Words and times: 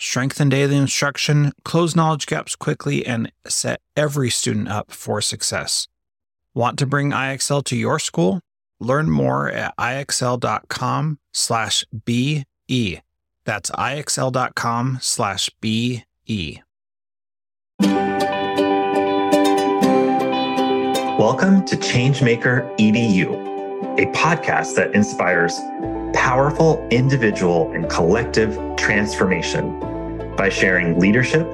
Strengthen 0.00 0.48
daily 0.48 0.76
instruction, 0.76 1.52
close 1.64 1.96
knowledge 1.96 2.26
gaps 2.26 2.54
quickly, 2.54 3.04
and 3.04 3.32
set 3.48 3.80
every 3.96 4.30
student 4.30 4.68
up 4.68 4.92
for 4.92 5.20
success. 5.20 5.88
Want 6.54 6.78
to 6.78 6.86
bring 6.86 7.10
IXL 7.10 7.64
to 7.64 7.76
your 7.76 7.98
school? 7.98 8.40
Learn 8.78 9.10
more 9.10 9.50
at 9.50 9.76
ixl.com 9.76 11.18
slash 11.32 11.84
BE. 12.04 12.44
That's 13.44 13.70
ixl.com 13.70 14.98
slash 15.00 15.50
BE. 15.60 16.62
Welcome 21.18 21.64
to 21.64 21.76
Changemaker 21.76 22.72
EDU, 22.78 23.32
a 23.98 24.06
podcast 24.12 24.76
that 24.76 24.94
inspires 24.94 25.58
powerful 26.12 26.86
individual 26.90 27.72
and 27.72 27.88
collective 27.88 28.56
transformation 28.76 29.78
by 30.36 30.48
sharing 30.48 30.98
leadership, 30.98 31.46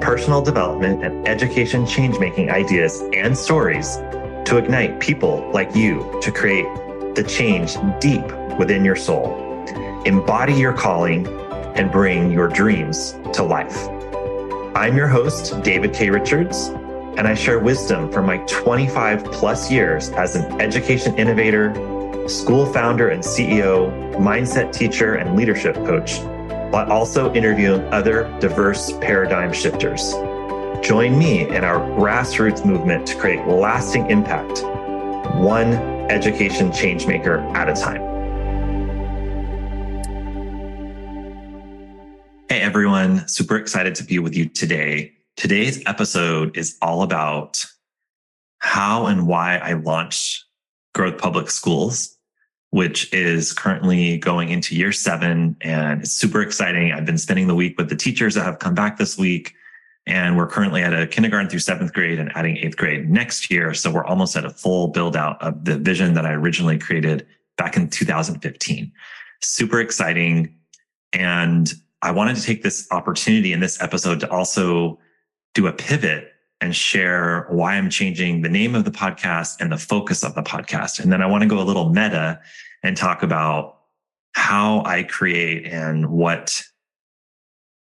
personal 0.00 0.40
development, 0.42 1.04
and 1.04 1.26
education 1.28 1.86
change 1.86 2.18
making 2.18 2.50
ideas 2.50 3.02
and 3.12 3.36
stories 3.36 3.96
to 4.44 4.56
ignite 4.56 5.00
people 5.00 5.48
like 5.52 5.74
you 5.74 6.18
to 6.22 6.32
create 6.32 6.66
the 7.14 7.24
change 7.24 7.76
deep 8.00 8.24
within 8.58 8.84
your 8.84 8.96
soul, 8.96 9.64
embody 10.06 10.54
your 10.54 10.72
calling, 10.72 11.26
and 11.76 11.90
bring 11.90 12.30
your 12.30 12.48
dreams 12.48 13.18
to 13.32 13.42
life. 13.42 13.88
I'm 14.74 14.96
your 14.96 15.08
host, 15.08 15.62
David 15.62 15.92
K. 15.92 16.10
Richards, 16.10 16.68
and 17.16 17.26
I 17.28 17.34
share 17.34 17.58
wisdom 17.58 18.10
from 18.10 18.26
my 18.26 18.38
25 18.46 19.24
plus 19.24 19.70
years 19.70 20.10
as 20.10 20.36
an 20.36 20.60
education 20.60 21.18
innovator, 21.18 21.70
school 22.30 22.64
founder 22.72 23.08
and 23.08 23.22
CEO, 23.22 23.90
mindset 24.14 24.72
teacher, 24.72 25.14
and 25.16 25.36
leadership 25.36 25.74
coach, 25.74 26.18
while 26.70 26.90
also 26.90 27.32
interviewing 27.34 27.82
other 27.92 28.24
diverse 28.38 28.92
paradigm 28.98 29.52
shifters. 29.52 30.12
Join 30.80 31.18
me 31.18 31.48
in 31.48 31.64
our 31.64 31.80
grassroots 31.98 32.64
movement 32.64 33.06
to 33.08 33.16
create 33.16 33.44
lasting 33.46 34.08
impact, 34.10 34.62
one 35.36 35.72
education 36.08 36.70
changemaker 36.70 37.42
at 37.54 37.68
a 37.68 37.74
time. 37.74 38.08
Hey 42.48 42.60
everyone, 42.60 43.26
super 43.28 43.56
excited 43.56 43.96
to 43.96 44.04
be 44.04 44.20
with 44.20 44.36
you 44.36 44.48
today. 44.48 45.12
Today's 45.36 45.82
episode 45.86 46.56
is 46.56 46.76
all 46.80 47.02
about 47.02 47.64
how 48.58 49.06
and 49.06 49.26
why 49.26 49.56
I 49.56 49.72
launched 49.72 50.44
Growth 50.94 51.18
Public 51.18 51.50
Schools 51.50 52.16
which 52.70 53.12
is 53.12 53.52
currently 53.52 54.16
going 54.18 54.50
into 54.50 54.76
year 54.76 54.92
seven 54.92 55.56
and 55.60 56.02
it's 56.02 56.12
super 56.12 56.40
exciting. 56.40 56.92
I've 56.92 57.04
been 57.04 57.18
spending 57.18 57.48
the 57.48 57.54
week 57.54 57.76
with 57.76 57.88
the 57.88 57.96
teachers 57.96 58.34
that 58.36 58.44
have 58.44 58.60
come 58.60 58.74
back 58.74 58.96
this 58.96 59.18
week. 59.18 59.54
And 60.06 60.36
we're 60.36 60.46
currently 60.46 60.82
at 60.82 60.94
a 60.94 61.06
kindergarten 61.06 61.50
through 61.50 61.60
seventh 61.60 61.92
grade 61.92 62.18
and 62.18 62.32
adding 62.34 62.56
eighth 62.56 62.76
grade 62.76 63.10
next 63.10 63.50
year. 63.50 63.74
So 63.74 63.90
we're 63.90 64.04
almost 64.04 64.34
at 64.36 64.44
a 64.44 64.50
full 64.50 64.88
build 64.88 65.16
out 65.16 65.40
of 65.42 65.64
the 65.64 65.78
vision 65.78 66.14
that 66.14 66.24
I 66.24 66.32
originally 66.32 66.78
created 66.78 67.26
back 67.56 67.76
in 67.76 67.90
2015. 67.90 68.90
Super 69.42 69.80
exciting. 69.80 70.56
And 71.12 71.72
I 72.02 72.12
wanted 72.12 72.36
to 72.36 72.42
take 72.42 72.62
this 72.62 72.86
opportunity 72.90 73.52
in 73.52 73.60
this 73.60 73.80
episode 73.82 74.20
to 74.20 74.30
also 74.30 74.98
do 75.54 75.66
a 75.66 75.72
pivot 75.72 76.32
and 76.60 76.74
share 76.74 77.46
why 77.50 77.74
I'm 77.74 77.90
changing 77.90 78.42
the 78.42 78.48
name 78.48 78.74
of 78.74 78.84
the 78.84 78.90
podcast 78.90 79.60
and 79.60 79.72
the 79.72 79.78
focus 79.78 80.22
of 80.22 80.34
the 80.34 80.42
podcast. 80.42 81.00
And 81.00 81.12
then 81.12 81.22
I 81.22 81.26
want 81.26 81.42
to 81.42 81.48
go 81.48 81.60
a 81.60 81.64
little 81.64 81.88
meta 81.88 82.40
and 82.82 82.96
talk 82.96 83.22
about 83.22 83.78
how 84.34 84.82
I 84.84 85.02
create 85.02 85.66
and 85.66 86.10
what 86.10 86.62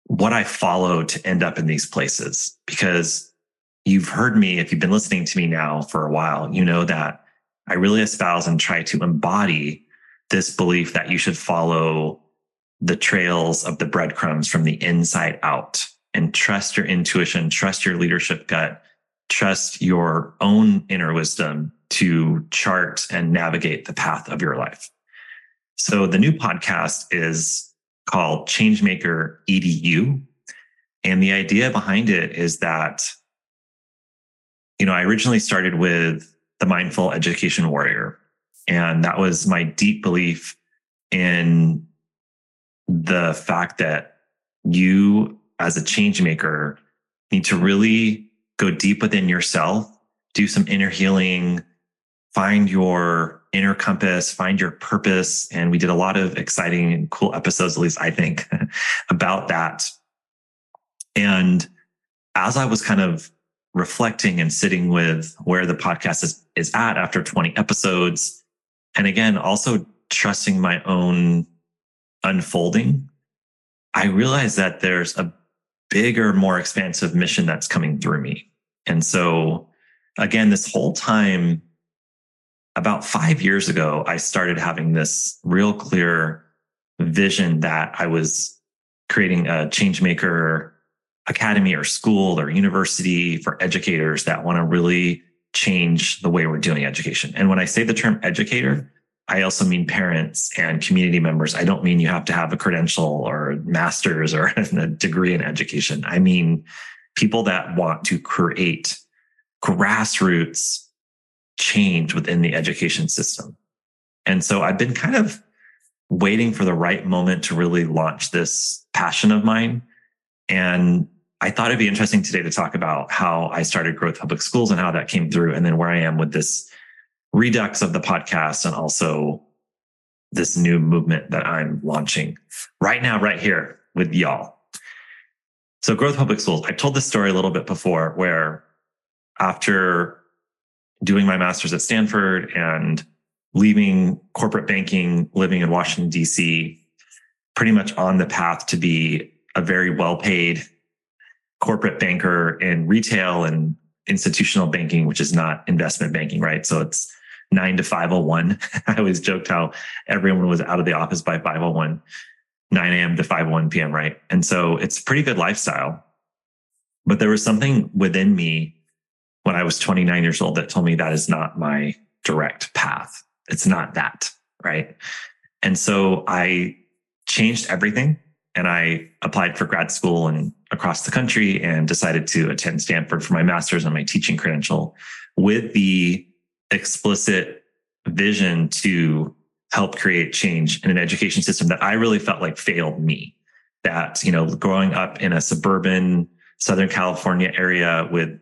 what 0.06 0.32
I 0.32 0.44
follow 0.44 1.04
to 1.04 1.26
end 1.26 1.42
up 1.42 1.58
in 1.58 1.66
these 1.66 1.86
places. 1.86 2.58
Because 2.66 3.32
you've 3.84 4.08
heard 4.08 4.36
me 4.36 4.58
if 4.58 4.70
you've 4.70 4.80
been 4.80 4.90
listening 4.90 5.24
to 5.24 5.38
me 5.38 5.46
now 5.46 5.82
for 5.82 6.06
a 6.06 6.10
while 6.10 6.52
you 6.54 6.64
know 6.64 6.84
that 6.84 7.24
I 7.68 7.74
really 7.74 8.00
espouse 8.00 8.46
and 8.46 8.58
try 8.58 8.82
to 8.82 8.98
embody 9.02 9.84
this 10.30 10.54
belief 10.54 10.92
that 10.94 11.10
you 11.10 11.18
should 11.18 11.36
follow 11.36 12.20
the 12.80 12.96
trails 12.96 13.64
of 13.64 13.78
the 13.78 13.86
breadcrumbs 13.86 14.48
from 14.48 14.64
the 14.64 14.82
inside 14.82 15.38
out 15.42 15.84
and 16.14 16.34
trust 16.34 16.76
your 16.76 16.86
intuition, 16.86 17.48
trust 17.48 17.84
your 17.84 17.96
leadership 17.96 18.48
gut, 18.48 18.82
trust 19.28 19.80
your 19.80 20.34
own 20.40 20.84
inner 20.88 21.12
wisdom 21.12 21.72
to 21.92 22.46
chart 22.50 23.06
and 23.10 23.32
navigate 23.32 23.84
the 23.84 23.92
path 23.92 24.28
of 24.28 24.42
your 24.42 24.56
life. 24.56 24.90
So 25.76 26.06
the 26.06 26.18
new 26.18 26.32
podcast 26.32 27.06
is 27.10 27.72
called 28.08 28.48
Changemaker 28.48 29.38
EDU. 29.48 30.22
And 31.04 31.22
the 31.22 31.32
idea 31.32 31.70
behind 31.70 32.08
it 32.08 32.32
is 32.32 32.58
that, 32.58 33.04
you 34.78 34.86
know, 34.86 34.92
I 34.92 35.02
originally 35.02 35.38
started 35.38 35.74
with 35.74 36.34
the 36.60 36.66
mindful 36.66 37.12
education 37.12 37.68
warrior. 37.70 38.18
And 38.68 39.04
that 39.04 39.18
was 39.18 39.46
my 39.46 39.64
deep 39.64 40.02
belief 40.02 40.56
in 41.10 41.86
the 42.88 43.34
fact 43.34 43.78
that 43.78 44.18
you 44.64 45.38
as 45.58 45.76
a 45.76 45.84
change 45.84 46.22
maker 46.22 46.78
need 47.30 47.44
to 47.46 47.56
really 47.56 48.28
go 48.58 48.70
deep 48.70 49.02
within 49.02 49.28
yourself, 49.28 49.90
do 50.34 50.46
some 50.46 50.66
inner 50.68 50.90
healing, 50.90 51.62
find 52.34 52.70
your 52.70 53.42
inner 53.52 53.74
compass, 53.74 54.32
find 54.32 54.60
your 54.60 54.72
purpose. 54.72 55.50
And 55.52 55.70
we 55.70 55.78
did 55.78 55.90
a 55.90 55.94
lot 55.94 56.16
of 56.16 56.36
exciting 56.36 56.92
and 56.92 57.10
cool 57.10 57.34
episodes, 57.34 57.76
at 57.76 57.80
least 57.80 58.00
I 58.00 58.10
think, 58.10 58.48
about 59.10 59.48
that. 59.48 59.84
And 61.14 61.68
as 62.34 62.56
I 62.56 62.64
was 62.64 62.82
kind 62.82 63.00
of 63.00 63.30
reflecting 63.74 64.40
and 64.40 64.52
sitting 64.52 64.88
with 64.88 65.34
where 65.44 65.66
the 65.66 65.74
podcast 65.74 66.24
is, 66.24 66.42
is 66.56 66.70
at 66.74 66.96
after 66.96 67.22
20 67.22 67.56
episodes, 67.56 68.42
and 68.96 69.06
again, 69.06 69.36
also 69.36 69.86
trusting 70.10 70.60
my 70.60 70.82
own 70.84 71.46
unfolding, 72.24 73.08
I 73.94 74.06
realized 74.06 74.56
that 74.56 74.80
there's 74.80 75.16
a 75.18 75.32
bigger, 75.90 76.32
more 76.32 76.58
expansive 76.58 77.14
mission 77.14 77.44
that's 77.44 77.68
coming 77.68 77.98
through 77.98 78.22
me. 78.22 78.50
And 78.86 79.04
so, 79.04 79.68
again, 80.18 80.50
this 80.50 80.70
whole 80.70 80.94
time, 80.94 81.62
about 82.76 83.04
five 83.04 83.42
years 83.42 83.68
ago, 83.68 84.04
I 84.06 84.16
started 84.16 84.58
having 84.58 84.92
this 84.92 85.38
real 85.44 85.72
clear 85.72 86.44
vision 87.00 87.60
that 87.60 87.94
I 87.98 88.06
was 88.06 88.58
creating 89.08 89.46
a 89.46 89.68
change 89.68 90.00
maker 90.00 90.74
academy 91.28 91.74
or 91.74 91.84
school 91.84 92.40
or 92.40 92.50
university 92.50 93.36
for 93.36 93.62
educators 93.62 94.24
that 94.24 94.44
want 94.44 94.56
to 94.56 94.64
really 94.64 95.22
change 95.52 96.20
the 96.20 96.30
way 96.30 96.46
we're 96.46 96.58
doing 96.58 96.84
education. 96.84 97.32
And 97.36 97.48
when 97.48 97.58
I 97.58 97.66
say 97.66 97.84
the 97.84 97.94
term 97.94 98.18
educator, 98.22 98.90
I 99.28 99.42
also 99.42 99.64
mean 99.64 99.86
parents 99.86 100.50
and 100.58 100.82
community 100.82 101.20
members. 101.20 101.54
I 101.54 101.64
don't 101.64 101.84
mean 101.84 102.00
you 102.00 102.08
have 102.08 102.24
to 102.26 102.32
have 102.32 102.52
a 102.52 102.56
credential 102.56 103.04
or 103.04 103.56
master's 103.64 104.34
or 104.34 104.46
a 104.56 104.86
degree 104.86 105.34
in 105.34 105.42
education. 105.42 106.04
I 106.06 106.18
mean 106.18 106.64
people 107.14 107.42
that 107.44 107.76
want 107.76 108.04
to 108.04 108.18
create 108.18 108.98
grassroots 109.62 110.86
change 111.62 112.12
within 112.12 112.42
the 112.42 112.54
education 112.54 113.08
system. 113.08 113.56
And 114.26 114.42
so 114.44 114.62
I've 114.62 114.78
been 114.78 114.94
kind 114.94 115.14
of 115.14 115.40
waiting 116.10 116.52
for 116.52 116.64
the 116.64 116.74
right 116.74 117.06
moment 117.06 117.44
to 117.44 117.54
really 117.54 117.84
launch 117.84 118.32
this 118.32 118.84
passion 118.92 119.30
of 119.30 119.44
mine. 119.44 119.82
And 120.48 121.08
I 121.40 121.50
thought 121.50 121.68
it'd 121.68 121.78
be 121.78 121.88
interesting 121.88 122.22
today 122.22 122.42
to 122.42 122.50
talk 122.50 122.74
about 122.74 123.10
how 123.10 123.48
I 123.52 123.62
started 123.62 123.96
Growth 123.96 124.18
Public 124.18 124.42
Schools 124.42 124.70
and 124.70 124.78
how 124.78 124.90
that 124.90 125.08
came 125.08 125.30
through, 125.30 125.54
and 125.54 125.64
then 125.64 125.76
where 125.76 125.88
I 125.88 125.98
am 125.98 126.18
with 126.18 126.32
this 126.32 126.70
redux 127.32 127.80
of 127.80 127.92
the 127.92 128.00
podcast 128.00 128.64
and 128.66 128.74
also 128.74 129.42
this 130.32 130.56
new 130.56 130.78
movement 130.78 131.30
that 131.30 131.46
I'm 131.46 131.80
launching 131.82 132.36
right 132.80 133.02
now, 133.02 133.20
right 133.20 133.40
here 133.40 133.78
with 133.94 134.12
y'all. 134.12 134.58
So, 135.82 135.94
Growth 135.94 136.16
Public 136.16 136.38
Schools, 136.40 136.64
I 136.66 136.72
told 136.72 136.94
this 136.94 137.06
story 137.06 137.30
a 137.30 137.34
little 137.34 137.50
bit 137.50 137.66
before 137.66 138.12
where 138.16 138.64
after 139.40 140.21
doing 141.02 141.26
my 141.26 141.36
master's 141.36 141.72
at 141.72 141.82
Stanford 141.82 142.50
and 142.54 143.04
leaving 143.54 144.20
corporate 144.34 144.66
banking, 144.66 145.28
living 145.34 145.60
in 145.60 145.70
Washington, 145.70 146.10
D.C., 146.10 146.78
pretty 147.54 147.72
much 147.72 147.94
on 147.96 148.16
the 148.18 148.26
path 148.26 148.66
to 148.66 148.76
be 148.76 149.32
a 149.54 149.60
very 149.60 149.94
well 149.94 150.16
paid 150.16 150.62
corporate 151.60 151.98
banker 151.98 152.58
in 152.60 152.86
retail 152.86 153.44
and 153.44 153.76
institutional 154.06 154.66
banking, 154.66 155.06
which 155.06 155.20
is 155.20 155.32
not 155.32 155.62
investment 155.68 156.12
banking, 156.12 156.40
right? 156.40 156.66
So 156.66 156.80
it's 156.80 157.12
nine 157.52 157.76
to 157.76 157.82
501. 157.82 158.58
I 158.86 158.96
always 158.96 159.20
joked 159.20 159.48
how 159.48 159.72
everyone 160.08 160.48
was 160.48 160.60
out 160.60 160.80
of 160.80 160.86
the 160.86 160.94
office 160.94 161.22
by 161.22 161.38
501, 161.38 162.02
9 162.70 162.92
a.m. 162.92 163.16
to 163.16 163.22
5 163.22 163.70
p.m., 163.70 163.92
right? 163.92 164.18
And 164.30 164.44
so 164.44 164.76
it's 164.76 165.00
pretty 165.00 165.22
good 165.22 165.38
lifestyle. 165.38 166.04
But 167.04 167.18
there 167.18 167.28
was 167.28 167.44
something 167.44 167.90
within 167.94 168.34
me 168.34 168.81
when 169.44 169.56
I 169.56 169.62
was 169.62 169.78
29 169.78 170.22
years 170.22 170.40
old 170.40 170.54
that 170.56 170.68
told 170.68 170.86
me 170.86 170.94
that 170.94 171.12
is 171.12 171.28
not 171.28 171.58
my 171.58 171.94
direct 172.24 172.72
path. 172.74 173.22
It's 173.48 173.66
not 173.66 173.94
that, 173.94 174.30
right? 174.62 174.96
And 175.62 175.78
so 175.78 176.24
I 176.26 176.76
changed 177.26 177.68
everything 177.68 178.18
and 178.54 178.68
I 178.68 179.08
applied 179.22 179.56
for 179.56 179.64
grad 179.64 179.90
school 179.90 180.28
and 180.28 180.52
across 180.70 181.04
the 181.04 181.10
country 181.10 181.62
and 181.62 181.88
decided 181.88 182.26
to 182.28 182.50
attend 182.50 182.82
Stanford 182.82 183.24
for 183.24 183.32
my 183.34 183.42
master's 183.42 183.84
and 183.84 183.94
my 183.94 184.04
teaching 184.04 184.36
credential 184.36 184.94
with 185.36 185.72
the 185.72 186.26
explicit 186.70 187.64
vision 188.06 188.68
to 188.68 189.34
help 189.72 189.96
create 189.96 190.32
change 190.32 190.84
in 190.84 190.90
an 190.90 190.98
education 190.98 191.42
system 191.42 191.68
that 191.68 191.82
I 191.82 191.94
really 191.94 192.18
felt 192.18 192.40
like 192.40 192.58
failed 192.58 193.00
me. 193.00 193.34
That, 193.84 194.22
you 194.22 194.30
know, 194.30 194.46
growing 194.54 194.94
up 194.94 195.20
in 195.20 195.32
a 195.32 195.40
suburban 195.40 196.28
Southern 196.58 196.88
California 196.88 197.52
area 197.56 198.08
with 198.12 198.38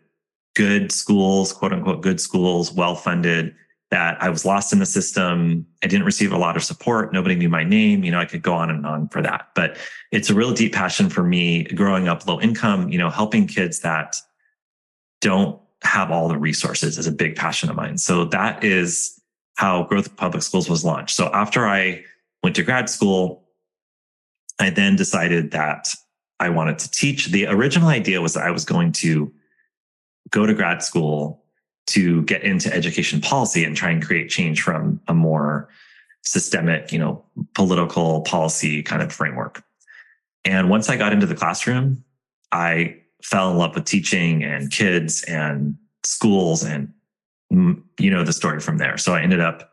good 0.60 0.92
schools, 0.92 1.54
quote 1.54 1.72
unquote, 1.72 2.02
good 2.02 2.20
schools, 2.20 2.70
well 2.70 2.94
funded, 2.94 3.54
that 3.90 4.22
I 4.22 4.28
was 4.28 4.44
lost 4.44 4.74
in 4.74 4.78
the 4.78 4.84
system. 4.84 5.66
I 5.82 5.86
didn't 5.86 6.04
receive 6.04 6.32
a 6.32 6.36
lot 6.36 6.54
of 6.54 6.62
support. 6.62 7.14
Nobody 7.14 7.34
knew 7.34 7.48
my 7.48 7.64
name. 7.64 8.04
You 8.04 8.10
know, 8.10 8.18
I 8.20 8.26
could 8.26 8.42
go 8.42 8.52
on 8.52 8.68
and 8.68 8.84
on 8.84 9.08
for 9.08 9.22
that. 9.22 9.48
But 9.54 9.78
it's 10.12 10.28
a 10.28 10.34
real 10.34 10.52
deep 10.52 10.74
passion 10.74 11.08
for 11.08 11.22
me 11.22 11.64
growing 11.64 12.08
up 12.08 12.26
low 12.26 12.38
income, 12.42 12.90
you 12.90 12.98
know, 12.98 13.08
helping 13.08 13.46
kids 13.46 13.80
that 13.80 14.16
don't 15.22 15.58
have 15.82 16.10
all 16.10 16.28
the 16.28 16.36
resources 16.36 16.98
is 16.98 17.06
a 17.06 17.12
big 17.12 17.36
passion 17.36 17.70
of 17.70 17.76
mine. 17.76 17.96
So 17.96 18.26
that 18.26 18.62
is 18.62 19.18
how 19.56 19.84
Growth 19.84 20.14
Public 20.16 20.42
Schools 20.42 20.68
was 20.68 20.84
launched. 20.84 21.16
So 21.16 21.30
after 21.32 21.66
I 21.66 22.04
went 22.42 22.54
to 22.56 22.62
grad 22.62 22.90
school, 22.90 23.44
I 24.58 24.68
then 24.68 24.94
decided 24.94 25.52
that 25.52 25.88
I 26.38 26.50
wanted 26.50 26.78
to 26.80 26.90
teach. 26.90 27.28
The 27.28 27.46
original 27.46 27.88
idea 27.88 28.20
was 28.20 28.34
that 28.34 28.44
I 28.44 28.50
was 28.50 28.66
going 28.66 28.92
to 28.92 29.32
go 30.30 30.46
to 30.46 30.54
grad 30.54 30.82
school 30.82 31.42
to 31.86 32.22
get 32.22 32.42
into 32.42 32.72
education 32.72 33.20
policy 33.20 33.64
and 33.64 33.76
try 33.76 33.90
and 33.90 34.04
create 34.04 34.28
change 34.28 34.62
from 34.62 35.00
a 35.08 35.14
more 35.14 35.68
systemic, 36.22 36.92
you 36.92 36.98
know, 36.98 37.24
political 37.54 38.20
policy 38.22 38.82
kind 38.82 39.02
of 39.02 39.12
framework. 39.12 39.64
And 40.44 40.70
once 40.70 40.88
I 40.88 40.96
got 40.96 41.12
into 41.12 41.26
the 41.26 41.34
classroom, 41.34 42.04
I 42.52 42.96
fell 43.22 43.50
in 43.50 43.58
love 43.58 43.74
with 43.74 43.84
teaching 43.84 44.44
and 44.44 44.70
kids 44.70 45.22
and 45.24 45.76
schools 46.04 46.62
and 46.62 46.92
mm, 47.52 47.82
you 47.98 48.10
know 48.10 48.24
the 48.24 48.32
story 48.32 48.60
from 48.60 48.78
there. 48.78 48.96
So 48.96 49.14
I 49.14 49.22
ended 49.22 49.40
up 49.40 49.72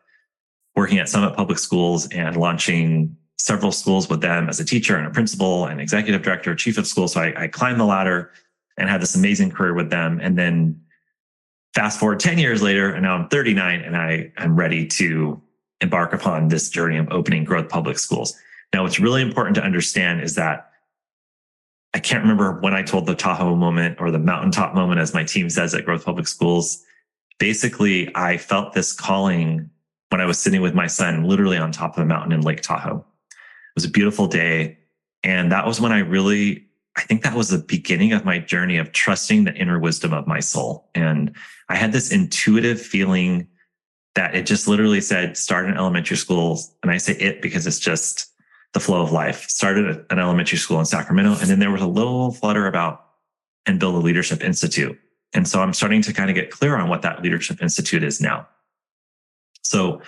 working 0.75 0.99
at 0.99 1.09
Summit 1.09 1.35
Public 1.35 1.57
Schools 1.57 2.07
and 2.09 2.35
launching 2.35 3.15
several 3.37 3.71
schools 3.71 4.09
with 4.09 4.21
them 4.21 4.49
as 4.49 4.59
a 4.59 4.65
teacher 4.65 4.97
and 4.97 5.07
a 5.07 5.11
principal 5.11 5.65
and 5.65 5.79
executive 5.79 6.21
director, 6.21 6.55
chief 6.55 6.77
of 6.77 6.87
school. 6.87 7.07
So 7.07 7.21
I, 7.21 7.43
I 7.43 7.47
climbed 7.47 7.79
the 7.79 7.85
ladder 7.85 8.31
and 8.77 8.89
had 8.89 9.01
this 9.01 9.15
amazing 9.15 9.51
career 9.51 9.73
with 9.73 9.89
them. 9.89 10.19
And 10.21 10.37
then 10.37 10.81
fast 11.73 11.99
forward 11.99 12.19
10 12.19 12.37
years 12.37 12.61
later, 12.61 12.91
and 12.91 13.03
now 13.03 13.15
I'm 13.15 13.29
39 13.29 13.81
and 13.81 13.97
I 13.97 14.31
am 14.37 14.55
ready 14.55 14.85
to 14.87 15.41
embark 15.81 16.13
upon 16.13 16.47
this 16.47 16.69
journey 16.69 16.97
of 16.97 17.07
opening 17.11 17.43
growth 17.43 17.69
public 17.69 17.99
schools. 17.99 18.35
Now, 18.73 18.83
what's 18.83 18.99
really 18.99 19.21
important 19.21 19.55
to 19.55 19.63
understand 19.63 20.21
is 20.21 20.35
that 20.35 20.71
I 21.93 21.99
can't 21.99 22.21
remember 22.21 22.59
when 22.59 22.73
I 22.73 22.83
told 22.83 23.05
the 23.05 23.15
Tahoe 23.15 23.55
moment 23.55 23.97
or 23.99 24.11
the 24.11 24.19
mountaintop 24.19 24.75
moment, 24.75 24.99
as 24.99 25.13
my 25.13 25.23
team 25.23 25.49
says 25.49 25.73
at 25.73 25.85
Growth 25.85 26.05
Public 26.05 26.27
Schools. 26.27 26.83
Basically, 27.39 28.13
I 28.15 28.37
felt 28.37 28.73
this 28.73 28.93
calling 28.93 29.69
when 30.09 30.21
I 30.21 30.25
was 30.25 30.37
sitting 30.37 30.61
with 30.61 30.73
my 30.73 30.87
son, 30.87 31.23
literally 31.23 31.57
on 31.57 31.71
top 31.71 31.97
of 31.97 32.03
a 32.03 32.05
mountain 32.05 32.33
in 32.33 32.41
Lake 32.41 32.61
Tahoe. 32.61 32.97
It 32.97 33.75
was 33.75 33.85
a 33.85 33.89
beautiful 33.89 34.27
day. 34.27 34.77
And 35.23 35.51
that 35.51 35.65
was 35.65 35.81
when 35.81 35.91
I 35.91 35.99
really 35.99 36.66
I 36.97 37.01
think 37.01 37.21
that 37.23 37.35
was 37.35 37.49
the 37.49 37.59
beginning 37.59 38.11
of 38.11 38.25
my 38.25 38.39
journey 38.39 38.77
of 38.77 38.91
trusting 38.91 39.43
the 39.43 39.53
inner 39.53 39.79
wisdom 39.79 40.13
of 40.13 40.25
my 40.25 40.39
soul. 40.39 40.89
And 40.95 41.35
I 41.69 41.75
had 41.75 41.91
this 41.91 42.11
intuitive 42.11 42.81
feeling 42.81 43.47
that 44.15 44.35
it 44.35 44.47
just 44.47 44.67
literally 44.67 44.99
said, 44.99 45.37
start 45.37 45.67
an 45.67 45.77
elementary 45.77 46.17
school. 46.17 46.59
And 46.81 46.91
I 46.91 46.97
say 46.97 47.13
it 47.13 47.41
because 47.41 47.67
it's 47.67 47.79
just 47.79 48.33
the 48.73 48.79
flow 48.79 49.01
of 49.01 49.11
life. 49.11 49.47
Started 49.47 50.05
an 50.09 50.17
elementary 50.19 50.57
school 50.57 50.79
in 50.79 50.85
Sacramento. 50.85 51.35
And 51.39 51.49
then 51.49 51.59
there 51.59 51.71
was 51.71 51.83
a 51.83 51.87
little 51.87 52.31
flutter 52.31 52.65
about 52.65 53.05
and 53.67 53.79
build 53.79 53.93
a 53.93 53.99
leadership 53.99 54.43
institute. 54.43 54.97
And 55.33 55.47
so 55.47 55.61
I'm 55.61 55.73
starting 55.73 56.01
to 56.01 56.13
kind 56.13 56.31
of 56.31 56.35
get 56.35 56.49
clear 56.49 56.77
on 56.77 56.89
what 56.89 57.03
that 57.03 57.21
leadership 57.21 57.61
institute 57.61 58.03
is 58.03 58.19
now. 58.19 58.47
So 59.61 60.01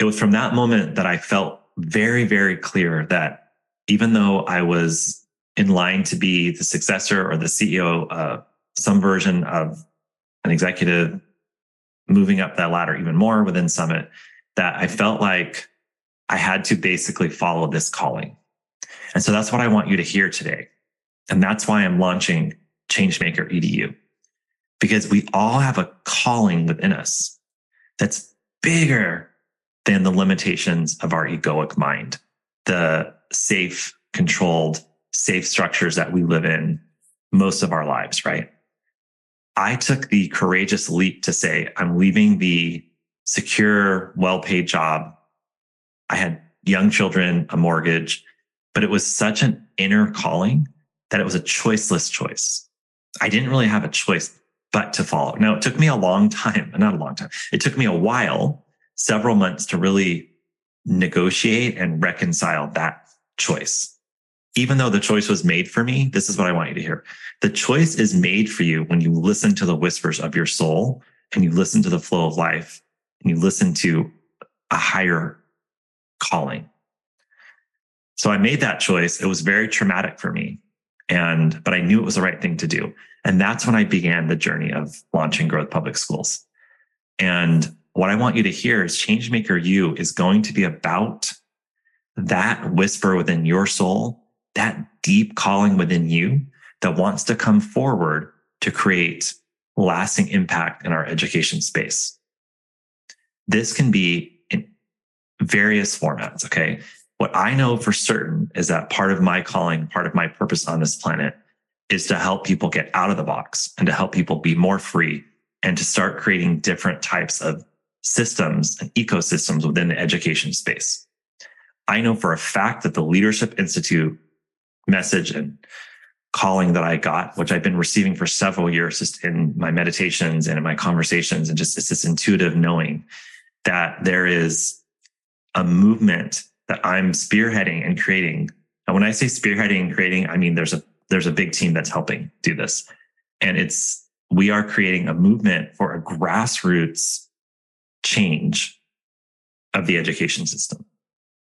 it 0.00 0.04
was 0.04 0.18
from 0.18 0.32
that 0.32 0.54
moment 0.54 0.96
that 0.96 1.06
I 1.06 1.18
felt 1.18 1.60
very, 1.76 2.24
very 2.24 2.56
clear 2.56 3.06
that 3.06 3.52
even 3.86 4.12
though 4.12 4.40
I 4.40 4.62
was 4.62 5.21
in 5.56 5.68
line 5.68 6.02
to 6.04 6.16
be 6.16 6.50
the 6.50 6.64
successor 6.64 7.30
or 7.30 7.36
the 7.36 7.46
CEO 7.46 8.10
of 8.10 8.44
some 8.76 9.00
version 9.00 9.44
of 9.44 9.84
an 10.44 10.50
executive 10.50 11.20
moving 12.08 12.40
up 12.40 12.56
that 12.56 12.70
ladder 12.70 12.96
even 12.96 13.16
more 13.16 13.44
within 13.44 13.68
Summit, 13.68 14.10
that 14.56 14.76
I 14.76 14.86
felt 14.86 15.20
like 15.20 15.68
I 16.28 16.36
had 16.36 16.64
to 16.66 16.74
basically 16.74 17.28
follow 17.28 17.66
this 17.66 17.88
calling. 17.88 18.36
And 19.14 19.22
so 19.22 19.32
that's 19.32 19.52
what 19.52 19.60
I 19.60 19.68
want 19.68 19.88
you 19.88 19.96
to 19.96 20.02
hear 20.02 20.30
today. 20.30 20.68
And 21.30 21.42
that's 21.42 21.68
why 21.68 21.84
I'm 21.84 21.98
launching 21.98 22.54
Changemaker 22.90 23.50
EDU, 23.50 23.94
because 24.80 25.08
we 25.08 25.28
all 25.32 25.60
have 25.60 25.78
a 25.78 25.90
calling 26.04 26.66
within 26.66 26.92
us 26.92 27.38
that's 27.98 28.34
bigger 28.62 29.30
than 29.84 30.02
the 30.02 30.10
limitations 30.10 30.98
of 30.98 31.12
our 31.12 31.26
egoic 31.26 31.76
mind, 31.76 32.18
the 32.66 33.12
safe, 33.32 33.96
controlled, 34.12 34.84
safe 35.12 35.46
structures 35.46 35.96
that 35.96 36.12
we 36.12 36.24
live 36.24 36.44
in 36.44 36.80
most 37.32 37.62
of 37.62 37.72
our 37.72 37.86
lives, 37.86 38.24
right? 38.24 38.50
I 39.56 39.76
took 39.76 40.08
the 40.08 40.28
courageous 40.28 40.88
leap 40.88 41.22
to 41.24 41.32
say, 41.32 41.68
I'm 41.76 41.98
leaving 41.98 42.38
the 42.38 42.84
secure, 43.24 44.12
well 44.16 44.40
paid 44.40 44.66
job. 44.66 45.14
I 46.08 46.16
had 46.16 46.40
young 46.64 46.90
children, 46.90 47.46
a 47.50 47.56
mortgage, 47.56 48.24
but 48.74 48.84
it 48.84 48.90
was 48.90 49.06
such 49.06 49.42
an 49.42 49.66
inner 49.76 50.10
calling 50.10 50.68
that 51.10 51.20
it 51.20 51.24
was 51.24 51.34
a 51.34 51.40
choiceless 51.40 52.10
choice. 52.10 52.68
I 53.20 53.28
didn't 53.28 53.50
really 53.50 53.66
have 53.66 53.84
a 53.84 53.88
choice 53.88 54.38
but 54.72 54.94
to 54.94 55.04
follow. 55.04 55.36
Now, 55.36 55.54
it 55.54 55.62
took 55.62 55.78
me 55.78 55.86
a 55.86 55.96
long 55.96 56.30
time, 56.30 56.72
not 56.78 56.94
a 56.94 56.98
long 56.98 57.14
time. 57.14 57.28
It 57.52 57.60
took 57.60 57.76
me 57.76 57.84
a 57.84 57.92
while, 57.92 58.64
several 58.94 59.34
months 59.34 59.66
to 59.66 59.76
really 59.76 60.30
negotiate 60.86 61.76
and 61.76 62.02
reconcile 62.02 62.68
that 62.70 63.06
choice 63.36 63.91
even 64.54 64.78
though 64.78 64.90
the 64.90 65.00
choice 65.00 65.28
was 65.28 65.44
made 65.44 65.70
for 65.70 65.82
me, 65.82 66.10
this 66.12 66.28
is 66.28 66.36
what 66.36 66.46
I 66.46 66.52
want 66.52 66.68
you 66.68 66.74
to 66.74 66.82
hear. 66.82 67.04
The 67.40 67.50
choice 67.50 67.94
is 67.94 68.14
made 68.14 68.50
for 68.50 68.64
you 68.64 68.84
when 68.84 69.00
you 69.00 69.12
listen 69.12 69.54
to 69.56 69.66
the 69.66 69.76
whispers 69.76 70.20
of 70.20 70.36
your 70.36 70.46
soul 70.46 71.02
and 71.32 71.42
you 71.42 71.50
listen 71.50 71.82
to 71.82 71.88
the 71.88 71.98
flow 71.98 72.26
of 72.26 72.36
life 72.36 72.82
and 73.22 73.30
you 73.30 73.36
listen 73.36 73.72
to 73.74 74.10
a 74.70 74.76
higher 74.76 75.38
calling. 76.22 76.68
So 78.16 78.30
I 78.30 78.36
made 78.36 78.60
that 78.60 78.78
choice. 78.78 79.20
It 79.20 79.26
was 79.26 79.40
very 79.40 79.68
traumatic 79.68 80.20
for 80.20 80.32
me. 80.32 80.60
And, 81.08 81.62
but 81.64 81.74
I 81.74 81.80
knew 81.80 81.98
it 81.98 82.04
was 82.04 82.14
the 82.14 82.22
right 82.22 82.40
thing 82.40 82.56
to 82.58 82.66
do. 82.66 82.92
And 83.24 83.40
that's 83.40 83.66
when 83.66 83.74
I 83.74 83.84
began 83.84 84.28
the 84.28 84.36
journey 84.36 84.72
of 84.72 84.94
launching 85.12 85.48
Growth 85.48 85.70
Public 85.70 85.96
Schools. 85.96 86.44
And 87.18 87.74
what 87.94 88.10
I 88.10 88.16
want 88.16 88.36
you 88.36 88.42
to 88.42 88.50
hear 88.50 88.84
is 88.84 88.96
Changemaker 88.96 89.62
U 89.62 89.94
is 89.94 90.12
going 90.12 90.42
to 90.42 90.52
be 90.52 90.64
about 90.64 91.30
that 92.16 92.72
whisper 92.74 93.16
within 93.16 93.46
your 93.46 93.66
soul 93.66 94.21
that 94.54 94.86
deep 95.02 95.34
calling 95.34 95.76
within 95.76 96.08
you 96.08 96.40
that 96.80 96.96
wants 96.96 97.24
to 97.24 97.34
come 97.34 97.60
forward 97.60 98.32
to 98.60 98.70
create 98.70 99.34
lasting 99.76 100.28
impact 100.28 100.84
in 100.84 100.92
our 100.92 101.04
education 101.06 101.60
space. 101.60 102.18
This 103.48 103.72
can 103.72 103.90
be 103.90 104.40
in 104.50 104.68
various 105.40 105.98
formats. 105.98 106.44
Okay. 106.44 106.80
What 107.18 107.34
I 107.36 107.54
know 107.54 107.76
for 107.76 107.92
certain 107.92 108.50
is 108.54 108.68
that 108.68 108.90
part 108.90 109.12
of 109.12 109.22
my 109.22 109.42
calling, 109.42 109.86
part 109.86 110.06
of 110.06 110.14
my 110.14 110.28
purpose 110.28 110.66
on 110.66 110.80
this 110.80 110.96
planet 110.96 111.34
is 111.88 112.06
to 112.08 112.18
help 112.18 112.44
people 112.44 112.68
get 112.68 112.90
out 112.94 113.10
of 113.10 113.16
the 113.16 113.22
box 113.22 113.72
and 113.78 113.86
to 113.86 113.92
help 113.92 114.12
people 114.12 114.36
be 114.36 114.54
more 114.54 114.78
free 114.78 115.24
and 115.62 115.78
to 115.78 115.84
start 115.84 116.18
creating 116.18 116.58
different 116.60 117.02
types 117.02 117.40
of 117.40 117.64
systems 118.02 118.80
and 118.80 118.92
ecosystems 118.94 119.64
within 119.64 119.88
the 119.88 119.98
education 119.98 120.52
space. 120.52 121.06
I 121.88 122.00
know 122.00 122.14
for 122.14 122.32
a 122.32 122.38
fact 122.38 122.82
that 122.82 122.94
the 122.94 123.04
Leadership 123.04 123.58
Institute 123.58 124.18
message 124.86 125.30
and 125.30 125.58
calling 126.32 126.72
that 126.72 126.82
I 126.82 126.96
got, 126.96 127.36
which 127.36 127.52
I've 127.52 127.62
been 127.62 127.76
receiving 127.76 128.14
for 128.14 128.26
several 128.26 128.72
years 128.72 128.98
just 128.98 129.22
in 129.22 129.52
my 129.56 129.70
meditations 129.70 130.46
and 130.46 130.56
in 130.56 130.64
my 130.64 130.74
conversations. 130.74 131.48
And 131.48 131.58
just 131.58 131.76
it's 131.76 131.90
this 131.90 132.04
intuitive 132.04 132.56
knowing 132.56 133.04
that 133.64 134.02
there 134.02 134.26
is 134.26 134.80
a 135.54 135.62
movement 135.62 136.44
that 136.68 136.84
I'm 136.84 137.12
spearheading 137.12 137.86
and 137.86 138.00
creating. 138.00 138.50
And 138.86 138.94
when 138.94 139.02
I 139.02 139.10
say 139.10 139.26
spearheading 139.26 139.80
and 139.80 139.94
creating, 139.94 140.28
I 140.28 140.36
mean 140.36 140.54
there's 140.54 140.72
a 140.72 140.82
there's 141.12 141.26
a 141.26 141.32
big 141.32 141.52
team 141.52 141.74
that's 141.74 141.90
helping 141.90 142.30
do 142.42 142.54
this. 142.54 142.88
And 143.42 143.58
it's, 143.58 144.08
we 144.30 144.50
are 144.50 144.66
creating 144.66 145.08
a 145.08 145.14
movement 145.14 145.76
for 145.76 145.94
a 145.94 146.00
grassroots 146.00 147.26
change 148.02 148.80
of 149.74 149.86
the 149.86 149.98
education 149.98 150.46
system. 150.46 150.86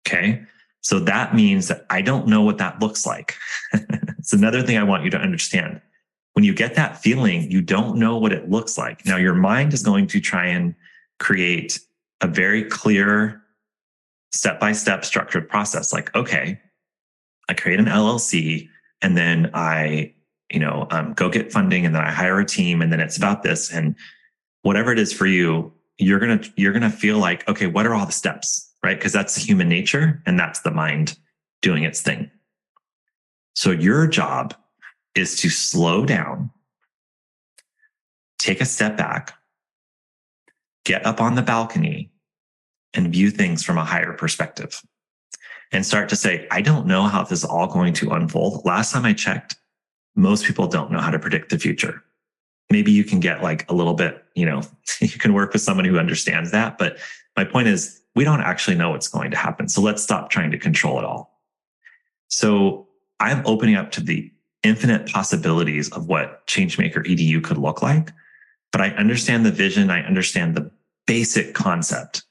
Okay. 0.06 0.42
So 0.86 1.00
that 1.00 1.34
means 1.34 1.66
that 1.66 1.84
I 1.90 2.00
don't 2.00 2.28
know 2.28 2.42
what 2.42 2.58
that 2.58 2.80
looks 2.80 3.04
like. 3.04 3.34
it's 3.72 4.32
another 4.32 4.62
thing 4.62 4.78
I 4.78 4.84
want 4.84 5.02
you 5.02 5.10
to 5.10 5.18
understand. 5.18 5.80
When 6.34 6.44
you 6.44 6.54
get 6.54 6.76
that 6.76 7.02
feeling, 7.02 7.50
you 7.50 7.60
don't 7.60 7.96
know 7.96 8.16
what 8.16 8.32
it 8.32 8.48
looks 8.48 8.78
like. 8.78 9.04
Now, 9.04 9.16
your 9.16 9.34
mind 9.34 9.74
is 9.74 9.82
going 9.82 10.06
to 10.06 10.20
try 10.20 10.46
and 10.46 10.76
create 11.18 11.80
a 12.20 12.28
very 12.28 12.62
clear 12.62 13.42
step 14.30 14.60
by 14.60 14.70
step 14.70 15.04
structured 15.04 15.48
process. 15.48 15.92
Like, 15.92 16.14
okay, 16.14 16.60
I 17.48 17.54
create 17.54 17.80
an 17.80 17.86
LLC 17.86 18.68
and 19.02 19.16
then 19.16 19.50
I, 19.54 20.14
you 20.52 20.60
know, 20.60 20.86
um, 20.92 21.14
go 21.14 21.28
get 21.28 21.50
funding 21.50 21.84
and 21.84 21.96
then 21.96 22.02
I 22.04 22.12
hire 22.12 22.38
a 22.38 22.46
team 22.46 22.80
and 22.80 22.92
then 22.92 23.00
it's 23.00 23.16
about 23.16 23.42
this 23.42 23.72
and 23.72 23.96
whatever 24.62 24.92
it 24.92 25.00
is 25.00 25.12
for 25.12 25.26
you, 25.26 25.72
you're 25.98 26.20
going 26.20 26.38
to, 26.38 26.52
you're 26.54 26.72
going 26.72 26.88
to 26.88 26.96
feel 26.96 27.18
like, 27.18 27.48
okay, 27.48 27.66
what 27.66 27.86
are 27.86 27.94
all 27.94 28.06
the 28.06 28.12
steps? 28.12 28.65
Right. 28.86 29.00
Cause 29.00 29.12
that's 29.12 29.34
human 29.34 29.68
nature 29.68 30.22
and 30.26 30.38
that's 30.38 30.60
the 30.60 30.70
mind 30.70 31.18
doing 31.60 31.82
its 31.82 32.02
thing. 32.02 32.30
So 33.54 33.72
your 33.72 34.06
job 34.06 34.54
is 35.16 35.40
to 35.40 35.50
slow 35.50 36.06
down, 36.06 36.52
take 38.38 38.60
a 38.60 38.64
step 38.64 38.96
back, 38.96 39.32
get 40.84 41.04
up 41.04 41.20
on 41.20 41.34
the 41.34 41.42
balcony 41.42 42.12
and 42.94 43.12
view 43.12 43.32
things 43.32 43.64
from 43.64 43.76
a 43.76 43.84
higher 43.84 44.12
perspective 44.12 44.80
and 45.72 45.84
start 45.84 46.08
to 46.10 46.14
say, 46.16 46.46
I 46.52 46.60
don't 46.62 46.86
know 46.86 47.08
how 47.08 47.24
this 47.24 47.40
is 47.40 47.44
all 47.44 47.66
going 47.66 47.92
to 47.94 48.10
unfold. 48.10 48.64
Last 48.64 48.92
time 48.92 49.04
I 49.04 49.14
checked, 49.14 49.56
most 50.14 50.44
people 50.44 50.68
don't 50.68 50.92
know 50.92 51.00
how 51.00 51.10
to 51.10 51.18
predict 51.18 51.50
the 51.50 51.58
future. 51.58 52.04
Maybe 52.70 52.92
you 52.92 53.02
can 53.02 53.18
get 53.18 53.42
like 53.42 53.68
a 53.68 53.74
little 53.74 53.94
bit, 53.94 54.24
you 54.36 54.46
know, 54.46 54.62
you 55.00 55.18
can 55.18 55.34
work 55.34 55.52
with 55.52 55.62
someone 55.62 55.86
who 55.86 55.98
understands 55.98 56.52
that. 56.52 56.78
But 56.78 56.98
my 57.36 57.42
point 57.42 57.66
is, 57.66 58.00
we 58.16 58.24
don't 58.24 58.40
actually 58.40 58.76
know 58.76 58.90
what's 58.90 59.08
going 59.08 59.30
to 59.30 59.36
happen. 59.36 59.68
So 59.68 59.80
let's 59.80 60.02
stop 60.02 60.30
trying 60.30 60.50
to 60.50 60.58
control 60.58 60.98
it 60.98 61.04
all. 61.04 61.40
So 62.28 62.88
I'm 63.20 63.42
opening 63.46 63.76
up 63.76 63.92
to 63.92 64.00
the 64.00 64.32
infinite 64.64 65.12
possibilities 65.12 65.88
of 65.90 66.08
what 66.08 66.44
Changemaker 66.48 67.06
EDU 67.06 67.44
could 67.44 67.58
look 67.58 67.82
like. 67.82 68.10
But 68.72 68.80
I 68.80 68.88
understand 68.90 69.46
the 69.46 69.52
vision. 69.52 69.90
I 69.90 70.00
understand 70.00 70.56
the 70.56 70.70
basic 71.06 71.54
concept 71.54 72.24